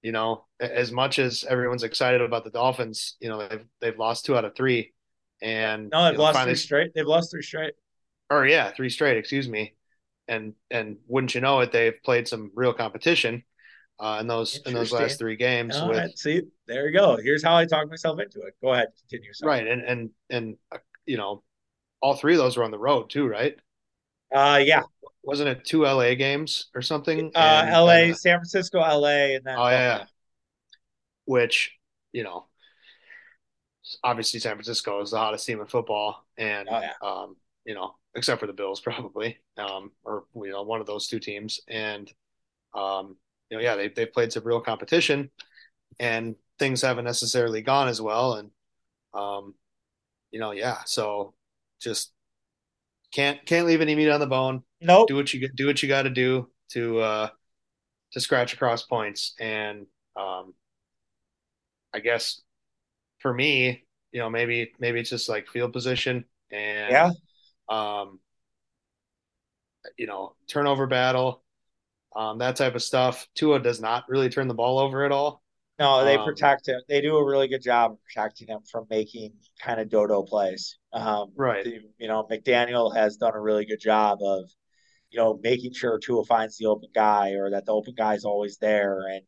[0.02, 4.26] You know, as much as everyone's excited about the Dolphins, you know, they've they've lost
[4.26, 4.94] two out of three,
[5.42, 6.92] and no, they've you know, lost finally, three straight.
[6.94, 7.74] They've lost three straight.
[8.30, 9.18] Or yeah, three straight.
[9.18, 9.76] Excuse me.
[10.28, 13.44] And and wouldn't you know it, they've played some real competition
[14.00, 15.76] uh, in those in those last three games.
[15.76, 16.18] All with, right.
[16.18, 17.18] See, there you go.
[17.18, 18.54] Here's how I talk myself into it.
[18.62, 19.34] Go ahead, continue.
[19.34, 19.50] Sorry.
[19.60, 21.44] Right, and and and uh, you know,
[22.02, 23.56] all three of those were on the road too, right?
[24.34, 24.84] Uh, yeah.
[25.24, 27.32] Wasn't it two LA games or something?
[27.36, 30.06] Uh, and, LA, uh, San Francisco, LA, and then oh yeah,
[31.26, 31.78] which
[32.14, 32.46] you know,
[34.04, 36.94] obviously San Francisco is the hottest team in football, and oh, yeah.
[37.02, 37.36] um,
[37.66, 41.20] you know, except for the Bills probably, um, or you know, one of those two
[41.20, 42.12] teams, and
[42.74, 43.18] um,
[43.50, 45.30] you know, yeah, they they've played some real competition,
[46.00, 48.52] and things haven't necessarily gone as well, and
[49.14, 49.56] um,
[50.32, 51.34] you know, yeah, so
[51.82, 52.12] just
[53.14, 54.64] can't can't leave any meat on the bone.
[54.82, 55.08] No, nope.
[55.08, 57.30] do what you do what you got to do to uh
[58.14, 60.54] to scratch across points, and um,
[61.94, 62.42] I guess
[63.20, 67.12] for me, you know, maybe maybe it's just like field position and yeah,
[67.70, 68.20] um,
[69.98, 71.44] you know, turnover battle
[72.18, 73.28] um, that type of stuff.
[73.36, 75.44] Tua does not really turn the ball over at all.
[75.80, 76.82] No, they um, protect him.
[76.90, 80.78] They do a really good job of protecting him from making kind of dodo plays.
[80.92, 81.64] Um, right.
[81.64, 84.50] The, you know, McDaniel has done a really good job of,
[85.12, 88.26] you know, making sure Tua finds the open guy or that the open guy is
[88.26, 89.02] always there.
[89.08, 89.22] And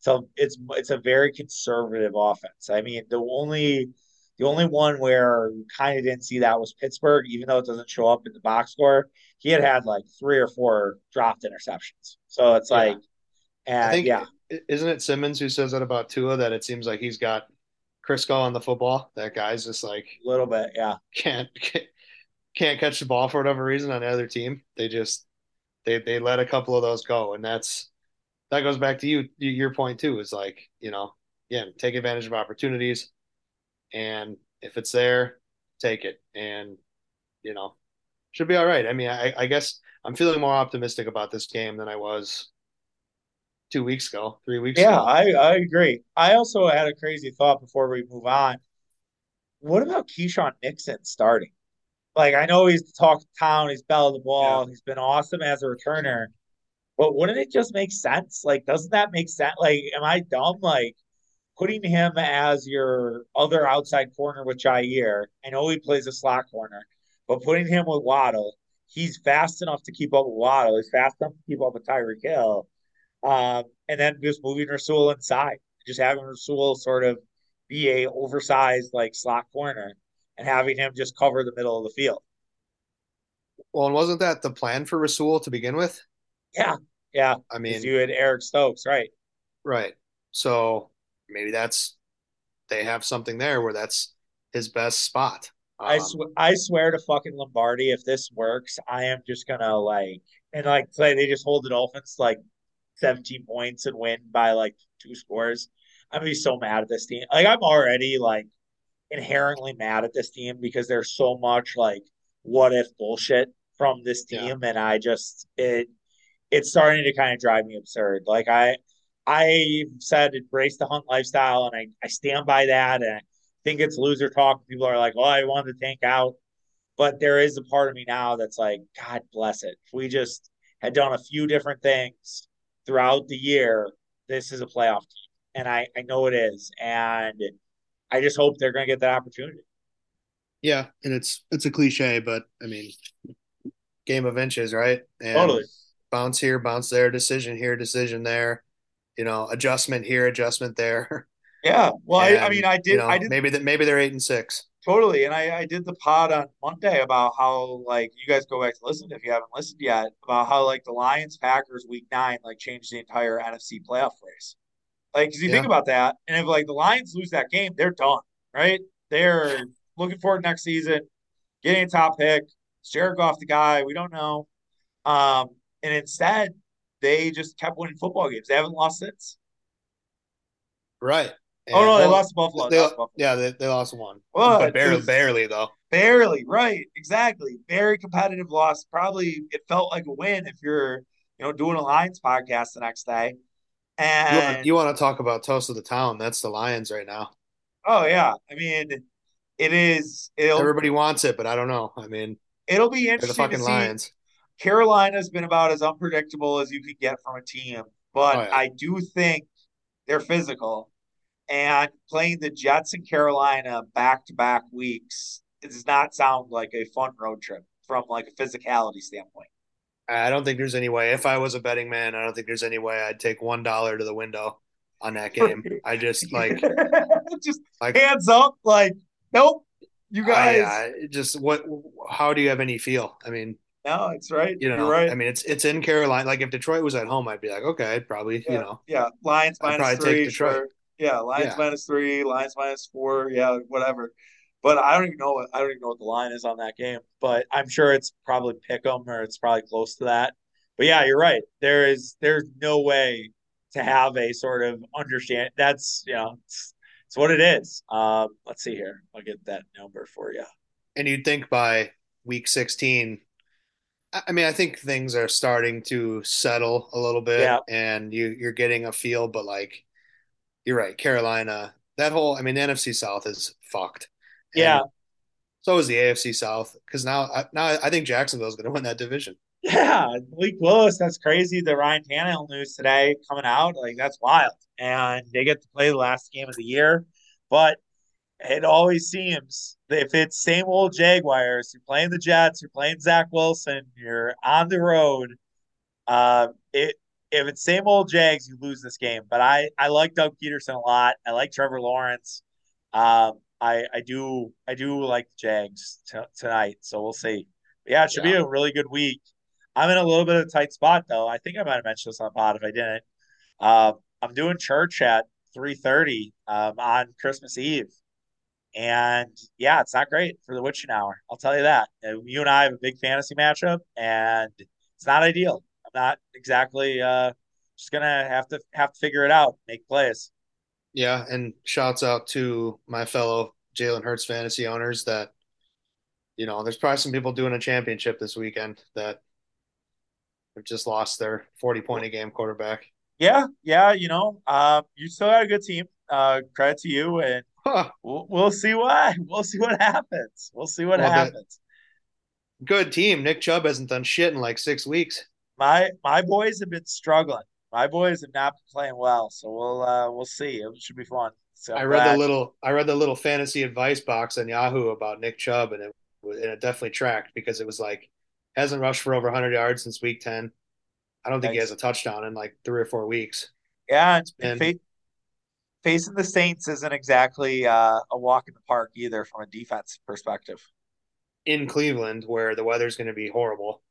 [0.00, 2.68] so it's it's a very conservative offense.
[2.68, 3.90] I mean, the only
[4.38, 7.66] the only one where you kind of didn't see that was Pittsburgh, even though it
[7.66, 9.08] doesn't show up in the box score.
[9.38, 12.16] He had had like three or four dropped interceptions.
[12.26, 12.96] So it's like,
[13.66, 13.84] yeah.
[13.84, 14.24] and think, yeah.
[14.68, 17.46] Isn't it Simmons who says that about Tua that it seems like he's got
[18.08, 19.12] Crisco on the football?
[19.16, 20.96] That guy's just like a little bit, yeah.
[21.14, 21.48] Can't
[22.56, 24.62] can't catch the ball for whatever reason on the other team.
[24.76, 25.26] They just
[25.86, 27.90] they they let a couple of those go, and that's
[28.50, 30.20] that goes back to you your point too.
[30.20, 31.14] Is like you know,
[31.50, 33.10] yeah, take advantage of opportunities
[33.92, 35.38] and if it's there,
[35.80, 36.76] take it, and
[37.44, 37.76] you know,
[38.32, 38.86] should be all right.
[38.86, 42.51] I mean, I, I guess I'm feeling more optimistic about this game than I was
[43.72, 45.04] two weeks ago, three weeks yeah, ago.
[45.04, 46.02] I, I agree.
[46.16, 48.58] I also had a crazy thought before we move on.
[49.60, 51.52] What about Keisean Nixon starting?
[52.14, 54.68] Like, I know he's the talked town, he's bell of the ball, yeah.
[54.68, 56.26] he's been awesome as a returner,
[56.98, 58.42] but wouldn't it just make sense?
[58.44, 59.54] Like, doesn't that make sense?
[59.58, 60.58] Like, am I dumb?
[60.60, 60.94] Like,
[61.56, 65.24] putting him as your other outside corner with Jaire.
[65.44, 66.82] I know he plays a slot corner,
[67.28, 68.56] but putting him with Waddle,
[68.88, 70.76] he's fast enough to keep up with Waddle.
[70.76, 72.68] He's fast enough to keep up with Tyreek Hill.
[73.22, 77.18] Um, and then just moving Rasul inside, just having Rasul sort of
[77.68, 79.96] be a oversized like slot corner
[80.38, 82.22] and having him just cover the middle of the field.
[83.72, 86.02] Well, and wasn't that the plan for Rasul to begin with?
[86.54, 86.76] Yeah,
[87.14, 87.36] yeah.
[87.50, 89.08] I mean, you had Eric Stokes, right?
[89.64, 89.94] Right.
[90.32, 90.90] So
[91.28, 91.96] maybe that's
[92.68, 94.14] they have something there where that's
[94.52, 95.50] his best spot.
[95.78, 99.76] Um, I sw- I swear to fucking Lombardi, if this works, I am just gonna
[99.76, 102.38] like and like say they just hold the Dolphins like
[103.02, 105.68] 17 points and win by like two scores.
[106.10, 107.24] I'm gonna be so mad at this team.
[107.32, 108.46] Like I'm already like
[109.10, 112.02] inherently mad at this team because there's so much like
[112.42, 114.68] what if bullshit from this team, yeah.
[114.70, 115.88] and I just it
[116.50, 118.22] it's starting to kind of drive me absurd.
[118.26, 118.76] Like I
[119.26, 123.02] I said embrace the hunt lifestyle, and I, I stand by that.
[123.02, 123.20] And I
[123.64, 124.66] think it's loser talk.
[124.68, 126.34] People are like, "Oh, I wanted to tank out,"
[126.96, 130.08] but there is a part of me now that's like, "God bless it." If we
[130.08, 130.50] just
[130.80, 132.48] had done a few different things
[132.86, 133.90] throughout the year,
[134.28, 135.28] this is a playoff team.
[135.54, 136.70] And I, I know it is.
[136.80, 137.40] And
[138.10, 139.60] I just hope they're going to get that opportunity.
[140.62, 140.86] Yeah.
[141.04, 142.90] And it's, it's a cliche, but I mean,
[144.06, 145.02] game of inches, right?
[145.20, 145.64] And totally.
[146.10, 148.62] Bounce here, bounce there, decision here, decision there,
[149.16, 151.26] you know, adjustment here, adjustment there.
[151.64, 151.92] Yeah.
[152.04, 154.00] Well, and, I, I, mean, I did, you know, I did maybe that maybe they're
[154.00, 154.64] eight and six.
[154.84, 155.24] Totally.
[155.24, 158.74] And I, I did the pod on Monday about how like you guys go back
[158.74, 162.38] to listen if you haven't listened yet about how like the Lions Packers week nine
[162.42, 164.56] like changed the entire NFC playoff race.
[165.14, 165.56] Like, cause you yeah.
[165.56, 168.20] think about that, and if like the Lions lose that game, they're done,
[168.54, 168.80] right?
[169.10, 169.66] They're
[169.98, 171.00] looking forward next season,
[171.62, 172.44] getting a top pick,
[172.84, 174.48] Jared Goff the guy, we don't know.
[175.04, 175.48] Um,
[175.82, 176.54] and instead
[177.00, 178.48] they just kept winning football games.
[178.48, 179.36] They haven't lost since.
[181.00, 181.32] Right.
[181.66, 182.68] And, oh no, they lost to Buffalo.
[182.68, 183.10] They, Buffalo.
[183.16, 185.68] Yeah, they, they lost one, well, but barely, was, barely though.
[185.90, 186.86] Barely, right?
[186.96, 187.58] Exactly.
[187.68, 188.84] Very competitive loss.
[188.84, 191.02] Probably it felt like a win if you're,
[191.38, 193.34] you know, doing a Lions podcast the next day.
[193.98, 196.18] And you want, you want to talk about toast of the town?
[196.18, 197.30] That's the Lions right now.
[197.86, 198.88] Oh yeah, I mean,
[199.58, 200.30] it is.
[200.38, 201.92] Everybody wants it, but I don't know.
[201.96, 203.28] I mean, it'll be interesting.
[203.28, 204.12] The fucking Lions.
[204.60, 207.82] Carolina's been about as unpredictable as you could get from a team,
[208.14, 208.48] but oh, yeah.
[208.52, 209.44] I do think
[210.06, 210.90] they're physical
[211.52, 216.70] and playing the Jets in Carolina back to back weeks it does not sound like
[216.74, 219.48] a fun road trip from like a physicality standpoint.
[220.08, 221.12] I don't think there's any way.
[221.12, 223.62] If I was a betting man, I don't think there's any way I'd take one
[223.62, 224.58] dollar to the window
[225.00, 225.62] on that game.
[225.84, 226.60] I just like
[227.42, 228.94] just like hands up, like
[229.32, 229.64] nope.
[230.10, 231.64] You guys, I, I just what?
[232.10, 233.16] How do you have any feel?
[233.24, 234.56] I mean, no, it's right.
[234.60, 235.10] You know, You're right.
[235.10, 236.26] I mean, it's it's in Carolina.
[236.26, 238.80] Like if Detroit was at home, I'd be like, okay, I'd probably, yeah, you know,
[238.86, 240.28] yeah, Lions minus three.
[240.28, 240.68] Sure.
[241.02, 241.54] Yeah, Lions yeah.
[241.58, 243.28] minus three, Lions minus four.
[243.30, 244.12] Yeah, whatever.
[244.62, 245.32] But I don't even know.
[245.32, 247.00] What, I don't even know what the line is on that game.
[247.20, 250.34] But I'm sure it's probably pick 'em or it's probably close to that.
[250.78, 251.42] But yeah, you're right.
[251.60, 253.30] There is there's no way
[253.72, 255.50] to have a sort of understand.
[255.56, 256.74] That's you know, it's,
[257.08, 257.82] it's what it is.
[257.90, 259.02] Um, let's see here.
[259.14, 260.44] I'll get that number for you.
[260.94, 261.90] And you'd think by
[262.24, 263.18] week 16
[264.12, 267.60] I mean, I think things are starting to settle a little bit, yeah.
[267.68, 269.26] and you you're getting a feel.
[269.26, 269.84] But like,
[270.64, 271.74] you're right, Carolina.
[271.98, 274.08] That whole, I mean, the NFC South is fucked.
[274.54, 274.80] Yeah.
[275.62, 278.98] so is the AFC South because now, now I think Jacksonville's going to win that
[278.98, 279.36] division.
[279.62, 280.98] Yeah, Malik Willis.
[280.98, 281.60] That's crazy.
[281.60, 285.88] The Ryan Tannehill news today coming out, like that's wild, and they get to play
[285.88, 287.04] the last game of the year.
[287.48, 287.78] But
[288.40, 293.28] it always seems if it's same old Jaguars, you're playing the Jets, you're playing Zach
[293.30, 295.34] Wilson, you're on the road.
[296.08, 296.96] Uh, it
[297.32, 299.22] if it's same old Jags, you lose this game.
[299.28, 301.16] But I I like Doug Pederson a lot.
[301.26, 302.42] I like Trevor Lawrence.
[302.92, 306.76] Um, I I do I do like the Jags t- tonight.
[306.82, 307.48] So we'll see.
[307.84, 308.32] But yeah, it should yeah.
[308.32, 309.22] be a really good week.
[309.74, 311.26] I'm in a little bit of a tight spot though.
[311.26, 313.02] I think I might have mentioned this on pod if I didn't.
[313.58, 315.24] Uh, I'm doing church at
[315.56, 317.92] 3:30 um, on Christmas Eve,
[318.74, 321.22] and yeah, it's not great for the witching hour.
[321.30, 321.88] I'll tell you that.
[322.02, 325.62] You and I have a big fantasy matchup, and it's not ideal
[325.94, 327.32] not exactly uh,
[327.76, 330.30] just gonna have to have to figure it out, make plays.
[330.92, 335.32] Yeah, and shouts out to my fellow Jalen Hurts fantasy owners that
[336.36, 339.20] you know, there's probably some people doing a championship this weekend that
[340.56, 342.86] have just lost their 40 point a game quarterback.
[343.18, 345.86] Yeah, yeah, you know, uh, you still got a good team.
[346.08, 347.88] Uh, credit to you, and huh.
[348.02, 349.14] we'll, we'll see why.
[349.26, 350.50] We'll see what happens.
[350.52, 351.58] We'll see what happens.
[352.64, 353.22] Good team.
[353.22, 355.24] Nick Chubb hasn't done shit in like six weeks
[355.62, 357.44] my my boys have been struggling.
[357.72, 360.56] My boys have not been playing well, so we'll uh, we'll see.
[360.56, 361.30] It should be fun.
[361.54, 365.20] So I read the little I read the little fantasy advice box on Yahoo about
[365.20, 365.94] Nick Chubb, and it
[366.24, 368.10] and it definitely tracked because it was like
[368.56, 370.50] hasn't rushed for over 100 yards since week 10.
[371.24, 371.54] I don't think nice.
[371.54, 373.50] he has a touchdown in like three or four weeks.
[373.88, 374.74] Yeah, and fa-
[375.84, 380.00] facing the Saints isn't exactly uh, a walk in the park either from a defense
[380.06, 380.60] perspective.
[381.46, 383.82] In Cleveland, where the weather's going to be horrible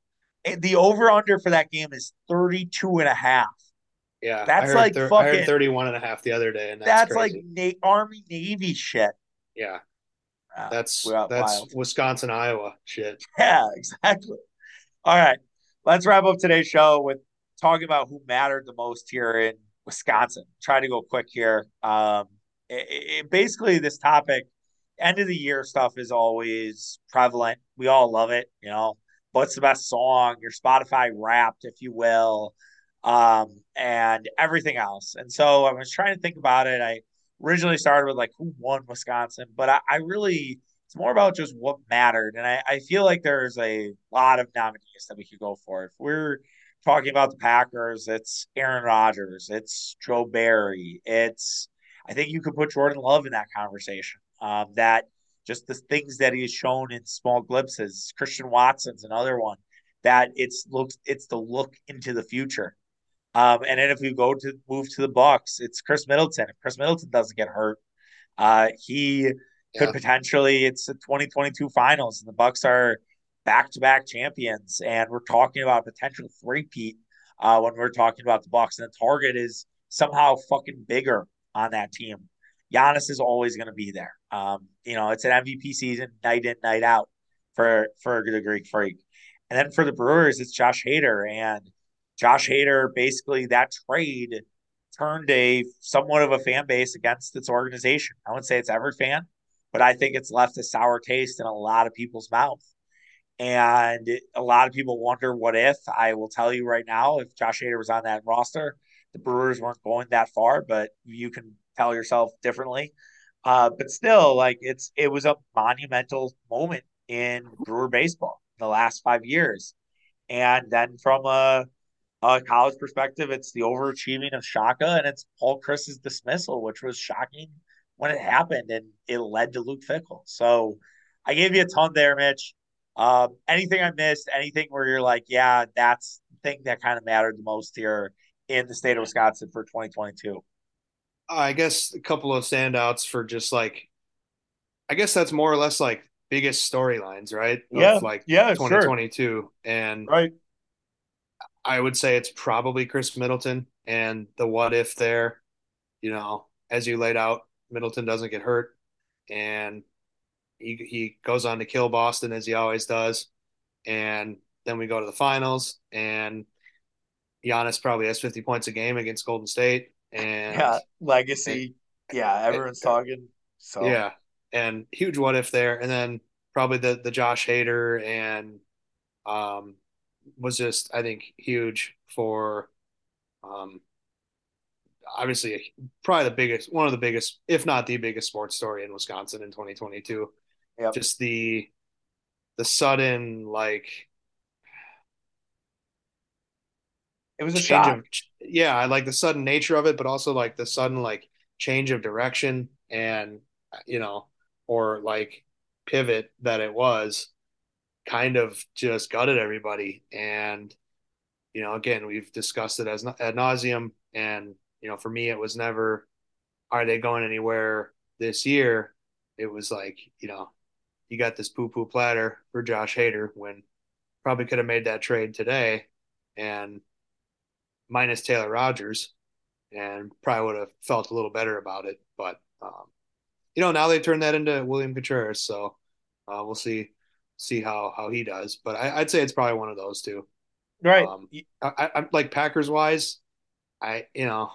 [0.58, 3.48] the over under for that game is 32 and a half.
[4.22, 4.46] Yeah.
[4.46, 6.72] That's like thir- fucking, I heard 31 and a half the other day.
[6.72, 9.12] And that's, that's like Na- Army Navy shit.
[9.56, 9.80] Yeah.
[10.56, 11.72] Uh, that's that's wild.
[11.74, 13.24] Wisconsin, Iowa shit.
[13.40, 14.38] Yeah, exactly.
[15.04, 15.38] All right.
[15.86, 17.18] Let's wrap up today's show with
[17.60, 19.54] talking about who mattered the most here in
[19.86, 20.44] Wisconsin.
[20.62, 21.68] Try to go quick here.
[21.82, 22.26] Um,
[22.70, 24.44] it, it, basically, this topic,
[25.00, 27.60] end of the year stuff is always prevalent.
[27.78, 28.98] We all love it, you know
[29.32, 32.54] what's the best song, your Spotify wrapped, if you will,
[33.04, 35.16] um, and everything else.
[35.18, 36.82] And so I was trying to think about it.
[36.82, 37.02] I
[37.44, 40.60] originally started with like who won Wisconsin, but I, I really
[40.92, 42.36] it's more about just what mattered.
[42.38, 45.86] And I, I feel like there's a lot of nominees that we could go for.
[45.86, 46.40] If we're
[46.84, 51.70] talking about the Packers, it's Aaron Rodgers, it's Joe Barry, it's
[52.08, 54.20] I think you could put Jordan Love in that conversation.
[54.42, 55.06] Um, that
[55.46, 58.14] just the things that he has shown in small glimpses.
[58.18, 59.58] Christian Watson's another one
[60.04, 62.76] that it's looks it's the look into the future.
[63.34, 66.48] Um, and then if we go to move to the Bucks, it's Khris Middleton.
[66.50, 67.78] If Khris Middleton doesn't get hurt,
[68.38, 69.32] uh, he
[69.78, 70.66] could potentially.
[70.66, 72.98] It's the 2022 finals, and the Bucks are
[73.46, 76.98] back-to-back champions, and we're talking about potential three-peat
[77.40, 78.80] uh, when we're talking about the Bucks.
[78.80, 81.26] And the target is somehow fucking bigger
[81.56, 82.18] on that team.
[82.74, 84.14] Giannis is always going to be there.
[84.32, 87.10] Um, you know, it's an MVP season, night in, night out
[87.56, 88.98] for for the Greek Freak.
[89.50, 91.70] And then for the Brewers, it's Josh Hader, and
[92.18, 94.44] Josh Hader basically that trade
[94.98, 98.16] turned a somewhat of a fan base against its organization.
[98.26, 99.24] I wouldn't say it's every fan,
[99.74, 102.62] but I think it's left a sour taste in a lot of people's mouth.
[103.40, 105.78] And a lot of people wonder what if.
[105.88, 108.78] I will tell you right now, if Josh Hader was on that roster,
[109.14, 112.94] the Brewers weren't going that far, but you can tell yourself differently.
[113.44, 118.70] Uh, but still, like it's it was a monumental moment in Brewer baseball in the
[118.70, 119.74] last five years.
[120.30, 121.66] And then from a
[122.22, 126.98] a college perspective, it's the overachieving of Shaka and it's Paul Chryst's dismissal, which was
[126.98, 127.50] shocking
[127.98, 130.22] when it happened and it led to Luke Fickell.
[130.26, 130.78] So
[131.26, 132.54] I gave you a ton there, Mitch.
[132.96, 137.06] Um, anything I missed, anything where you're like, yeah, that's the thing that kind of
[137.06, 138.12] mattered the most here
[138.48, 140.44] in the state of Wisconsin for 2022?
[141.32, 143.88] I guess a couple of standouts for just like,
[144.90, 147.62] I guess that's more or less like biggest storylines, right?
[147.72, 147.98] Yeah.
[147.98, 149.12] Of like yeah, 2022.
[149.24, 149.50] Sure.
[149.64, 150.34] And right
[151.64, 155.42] I would say it's probably Khris Middleton and the what if there.
[156.02, 158.76] You know, as you laid out, Middleton doesn't get hurt,
[159.30, 159.84] and
[160.58, 163.28] he he goes on to kill Boston as he always does,
[163.86, 166.46] and then we go to the finals, and
[167.46, 171.76] Giannis probably has 50 points a game against Golden State, and yeah, legacy,
[172.10, 173.28] and, yeah, everyone's and, talking.
[173.58, 174.12] So yeah,
[174.52, 176.22] and huge what if there, and then
[176.54, 178.60] probably the the Josh Hader and
[179.26, 179.76] um
[180.38, 182.70] was just I think huge for
[183.44, 183.82] um,
[185.18, 188.94] obviously probably the biggest one of the biggest if not the biggest sports story in
[188.94, 190.30] Wisconsin in 2022
[190.80, 190.94] yep.
[190.94, 191.70] just the
[192.58, 194.08] the sudden like
[197.40, 197.98] it was a change shock.
[197.98, 198.04] of
[198.44, 201.28] yeah I like the sudden nature of it but also like the sudden like
[201.58, 203.40] change of direction and
[203.86, 204.28] you know
[204.68, 205.44] or like
[205.86, 207.30] pivot that it was
[208.08, 210.04] kind of just gutted everybody.
[210.12, 210.74] And,
[211.54, 213.92] you know, again, we've discussed it as ad nauseum.
[214.14, 216.08] And, you know, for me, it was never,
[216.72, 218.94] are they going anywhere this year?
[219.38, 220.50] It was like, you know,
[221.10, 223.64] you got this poo poo platter for Josh Hader when
[224.24, 225.86] probably could have made that trade today
[226.38, 226.80] and
[227.92, 229.14] minus Taylor Rogers
[229.72, 232.00] and probably would have felt a little better about it.
[232.18, 232.86] But, um,
[233.56, 235.42] you know, now they turned that into William Contreras.
[235.42, 235.76] So
[236.28, 236.90] uh, we'll see
[237.38, 238.58] see how how he does.
[238.64, 240.28] But I, would say it's probably one of those two.
[240.84, 241.08] Right.
[241.08, 241.28] Um,
[241.62, 243.18] I, I like Packers wise.
[243.82, 244.52] I you know,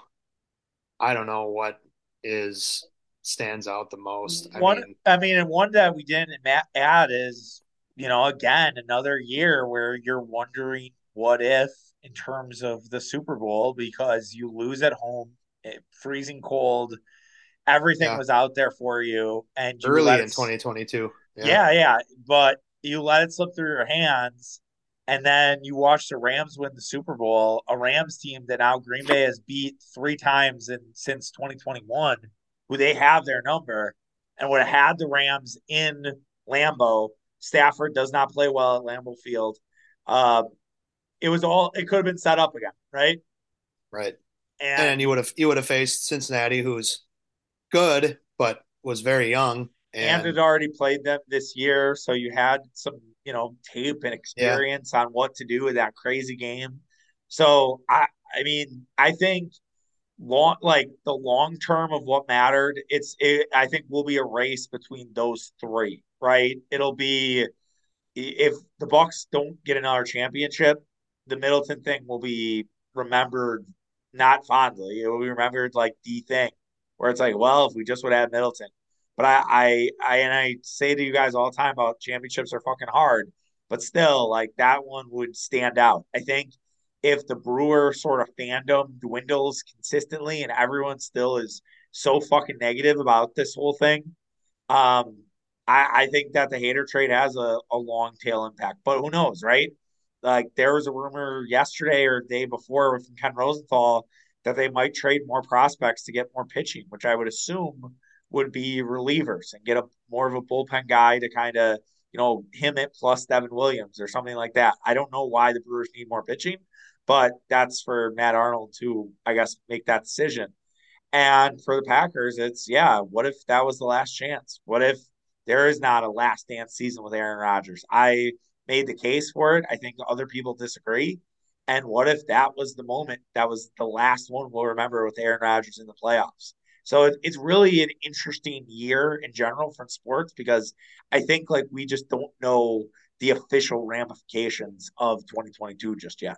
[0.98, 1.80] I don't know what
[2.24, 2.86] is
[3.22, 4.48] stands out the most.
[4.54, 6.40] I one, mean, I mean, and one that we didn't
[6.74, 7.62] add is
[7.96, 11.70] you know again another year where you're wondering what if
[12.06, 15.32] in terms of the Super Bowl because you lose at home,
[15.64, 16.96] eh, freezing cold.
[17.66, 18.18] Everything yeah.
[18.18, 21.10] was out there for you, and you early in 2022.
[21.36, 21.44] Yeah.
[21.44, 24.60] yeah, yeah, but you let it slip through your hands,
[25.08, 28.78] and then you watch the Rams win the Super Bowl, a Rams team that now
[28.78, 32.18] Green Bay has beat three times in since 2021,
[32.68, 33.96] who they have their number,
[34.38, 36.04] and would have had the Rams in
[36.48, 37.08] Lambeau.
[37.40, 39.58] Stafford does not play well at Lambeau Field.
[40.06, 40.44] Uh,
[41.20, 43.18] it was all it could have been set up again, right?
[43.92, 44.14] Right.
[44.60, 47.04] And, and you would have you would have faced Cincinnati, who's
[47.72, 52.30] good but was very young and, and had already played them this year, so you
[52.34, 55.02] had some, you know, tape and experience yeah.
[55.02, 56.80] on what to do with that crazy game.
[57.28, 59.52] So I, I mean, I think
[60.20, 64.24] long, like the long term of what mattered, it's, it, I think will be a
[64.24, 66.56] race between those three, right?
[66.70, 67.46] It'll be
[68.14, 70.84] if the bucks don't get another championship,
[71.26, 73.64] the Middleton thing will be remembered
[74.12, 75.02] not fondly.
[75.02, 76.50] It will be remembered like the thing
[76.96, 78.68] where it's like, well, if we just would have Middleton,
[79.16, 82.52] but I, I, I, and I say to you guys all the time about championships
[82.52, 83.30] are fucking hard,
[83.68, 86.04] but still, like that one would stand out.
[86.14, 86.52] I think
[87.02, 91.62] if the Brewer sort of fandom dwindles consistently and everyone still is
[91.92, 94.14] so fucking negative about this whole thing,
[94.68, 95.16] um,
[95.66, 98.78] I, I think that the Hader trade has a, a long tail impact.
[98.84, 99.70] But who knows, right?
[100.22, 104.06] Like there was a rumor yesterday or day before from Ken Rosenthal
[104.44, 107.96] that they might trade more prospects to get more pitching, which I would assume
[108.30, 111.78] would be relievers and get a more of a bullpen guy to kind of
[112.12, 114.74] you know him it plus Devin Williams or something like that.
[114.84, 116.58] I don't know why the Brewers need more pitching,
[117.06, 120.52] but that's for Matt Arnold to I guess make that decision.
[121.12, 124.60] And for the Packers, it's yeah, what if that was the last chance?
[124.64, 124.98] What if
[125.46, 127.84] there is not a last dance season with Aaron Rodgers?
[127.90, 128.32] I
[128.68, 129.64] made the case for it.
[129.70, 131.20] I think other people disagree.
[131.68, 133.20] And what if that was the moment?
[133.34, 136.54] That was the last one we'll remember with Aaron Rodgers in the playoffs.
[136.84, 140.72] So it's really an interesting year in general for sports because
[141.10, 142.84] I think like we just don't know
[143.18, 146.36] the official ramifications of 2022 just yet.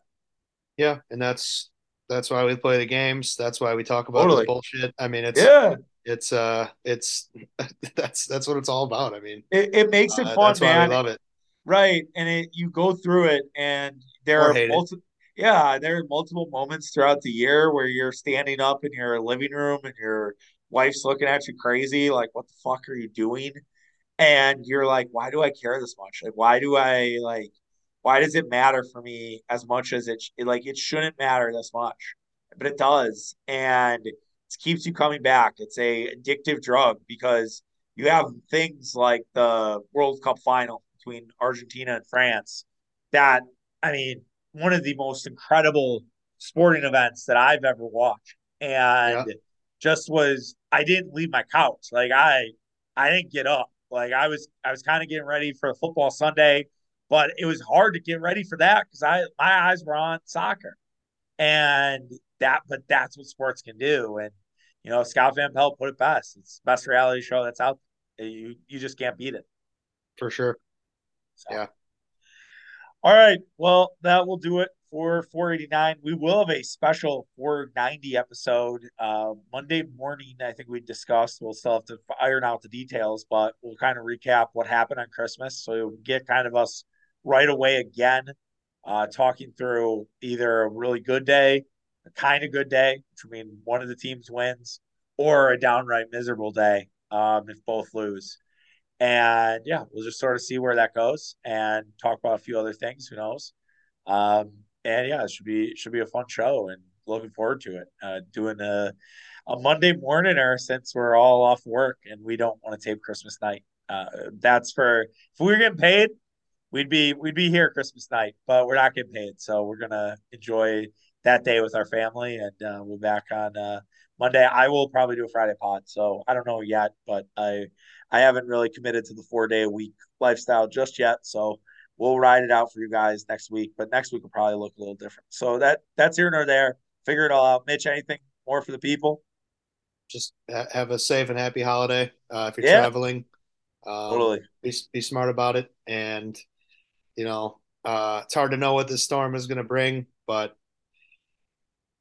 [0.79, 1.71] Yeah, and that's
[2.09, 3.37] that's why we play the games.
[3.37, 4.43] That's why we talk about totally.
[4.43, 4.95] this bullshit.
[4.99, 5.75] I mean, it's yeah,
[6.07, 7.29] it's uh, it's
[7.95, 9.15] that's that's what it's all about.
[9.15, 10.79] I mean, it, it makes it uh, fun, that's man.
[10.79, 11.21] Why we love it,
[11.69, 12.05] right?
[12.17, 15.05] And it you go through it, and there or are multiple.
[15.37, 19.53] Yeah, there are multiple moments throughout the year where you're standing up in your living
[19.53, 20.35] room and your
[20.71, 23.53] wife's looking at you crazy, like, "What the fuck are you doing?"
[24.19, 26.23] And you're like, "Why do I care this much?
[26.25, 27.53] Like, why do I like?"
[28.03, 31.53] why does it matter for me as much as it, it like it shouldn't matter
[31.53, 32.15] this much
[32.57, 34.15] but it does and it
[34.61, 37.63] keeps you coming back it's a addictive drug because
[37.97, 42.65] you have things like the world cup final between argentina and france
[43.13, 43.43] that
[43.83, 44.23] i mean
[44.53, 46.03] one of the most incredible
[46.39, 49.35] sporting events that i've ever watched and yeah.
[49.81, 52.45] just was i didn't leave my couch like i
[52.97, 56.11] i didn't get up like i was i was kind of getting ready for football
[56.11, 56.67] sunday
[57.09, 60.21] but it was hard to get ready for that because I my eyes were on
[60.25, 60.77] soccer,
[61.39, 62.63] and that.
[62.69, 64.31] But that's what sports can do, and
[64.83, 66.37] you know Scott Van Pelt put it best.
[66.37, 67.79] It's the best reality show that's out.
[68.19, 69.47] You you just can't beat it.
[70.19, 70.59] For sure.
[71.39, 71.55] So.
[71.55, 71.67] Yeah.
[73.03, 73.39] All right.
[73.57, 75.97] Well, that will do it for 489.
[76.03, 80.35] We will have a special 490 episode uh, Monday morning.
[80.45, 81.39] I think we discussed.
[81.41, 84.99] We'll still have to iron out the details, but we'll kind of recap what happened
[84.99, 85.63] on Christmas.
[85.63, 86.85] So you'll get kind of us
[87.23, 88.25] right away again,
[88.85, 91.65] uh, talking through either a really good day,
[92.05, 94.81] a kind of good day, which would mean one of the teams wins,
[95.17, 98.39] or a downright miserable day um, if both lose.
[99.01, 102.59] And yeah, we'll just sort of see where that goes and talk about a few
[102.59, 103.07] other things.
[103.07, 103.53] Who knows?
[104.07, 104.53] Um,
[104.85, 107.89] and yeah, it should be should be a fun show and looking forward to it.
[108.03, 108.93] Uh, doing a
[109.47, 113.39] a Monday morninger since we're all off work and we don't want to tape Christmas
[113.41, 113.65] night.
[113.89, 114.05] Uh,
[114.41, 116.11] that's for if we were getting paid,
[116.71, 120.17] we'd be we'd be here Christmas night, but we're not getting paid, so we're gonna
[120.33, 120.87] enjoy
[121.25, 123.81] that day with our family, and uh, we'll be back on uh,
[124.21, 124.45] Monday.
[124.45, 127.67] I will probably do a Friday pod, so I don't know yet, but I
[128.11, 131.61] I haven't really committed to the four day a week lifestyle just yet, so
[131.97, 133.73] we'll ride it out for you guys next week.
[133.77, 135.27] But next week will probably look a little different.
[135.29, 136.77] So that that's here nor there.
[137.05, 137.65] Figure it all out.
[137.67, 139.23] Mitch, anything more for the people?
[140.09, 142.81] Just have a safe and happy holiday uh, if you're yeah.
[142.81, 143.27] traveling.
[143.87, 144.41] Um, totally.
[144.63, 146.39] Be, be smart about it and
[147.19, 150.57] you know, uh, it's hard to know what this storm is going to bring, but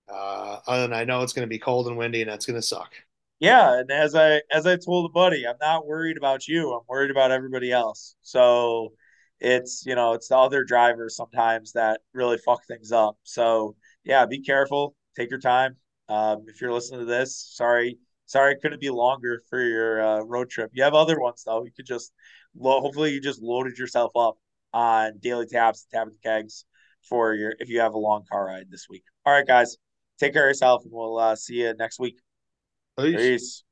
[0.07, 2.55] uh, other than I know it's going to be cold and windy and that's going
[2.55, 2.93] to suck.
[3.39, 6.73] Yeah, and as I as I told a buddy, I'm not worried about you.
[6.73, 8.15] I'm worried about everybody else.
[8.21, 8.93] So
[9.39, 13.17] it's you know it's the other drivers sometimes that really fuck things up.
[13.23, 14.95] So yeah, be careful.
[15.15, 15.77] Take your time.
[16.09, 20.49] Um, if you're listening to this, sorry, sorry, couldn't be longer for your uh, road
[20.49, 20.71] trip.
[20.73, 21.63] You have other ones though.
[21.63, 22.11] You could just
[22.59, 24.37] hopefully you just loaded yourself up
[24.73, 26.65] on daily taps, tapping kegs
[27.07, 29.03] for your if you have a long car ride this week.
[29.25, 29.77] All right, guys,
[30.19, 32.17] take care of yourself, and we'll uh, see you next week.
[32.99, 33.17] É isso.
[33.19, 33.66] É isso.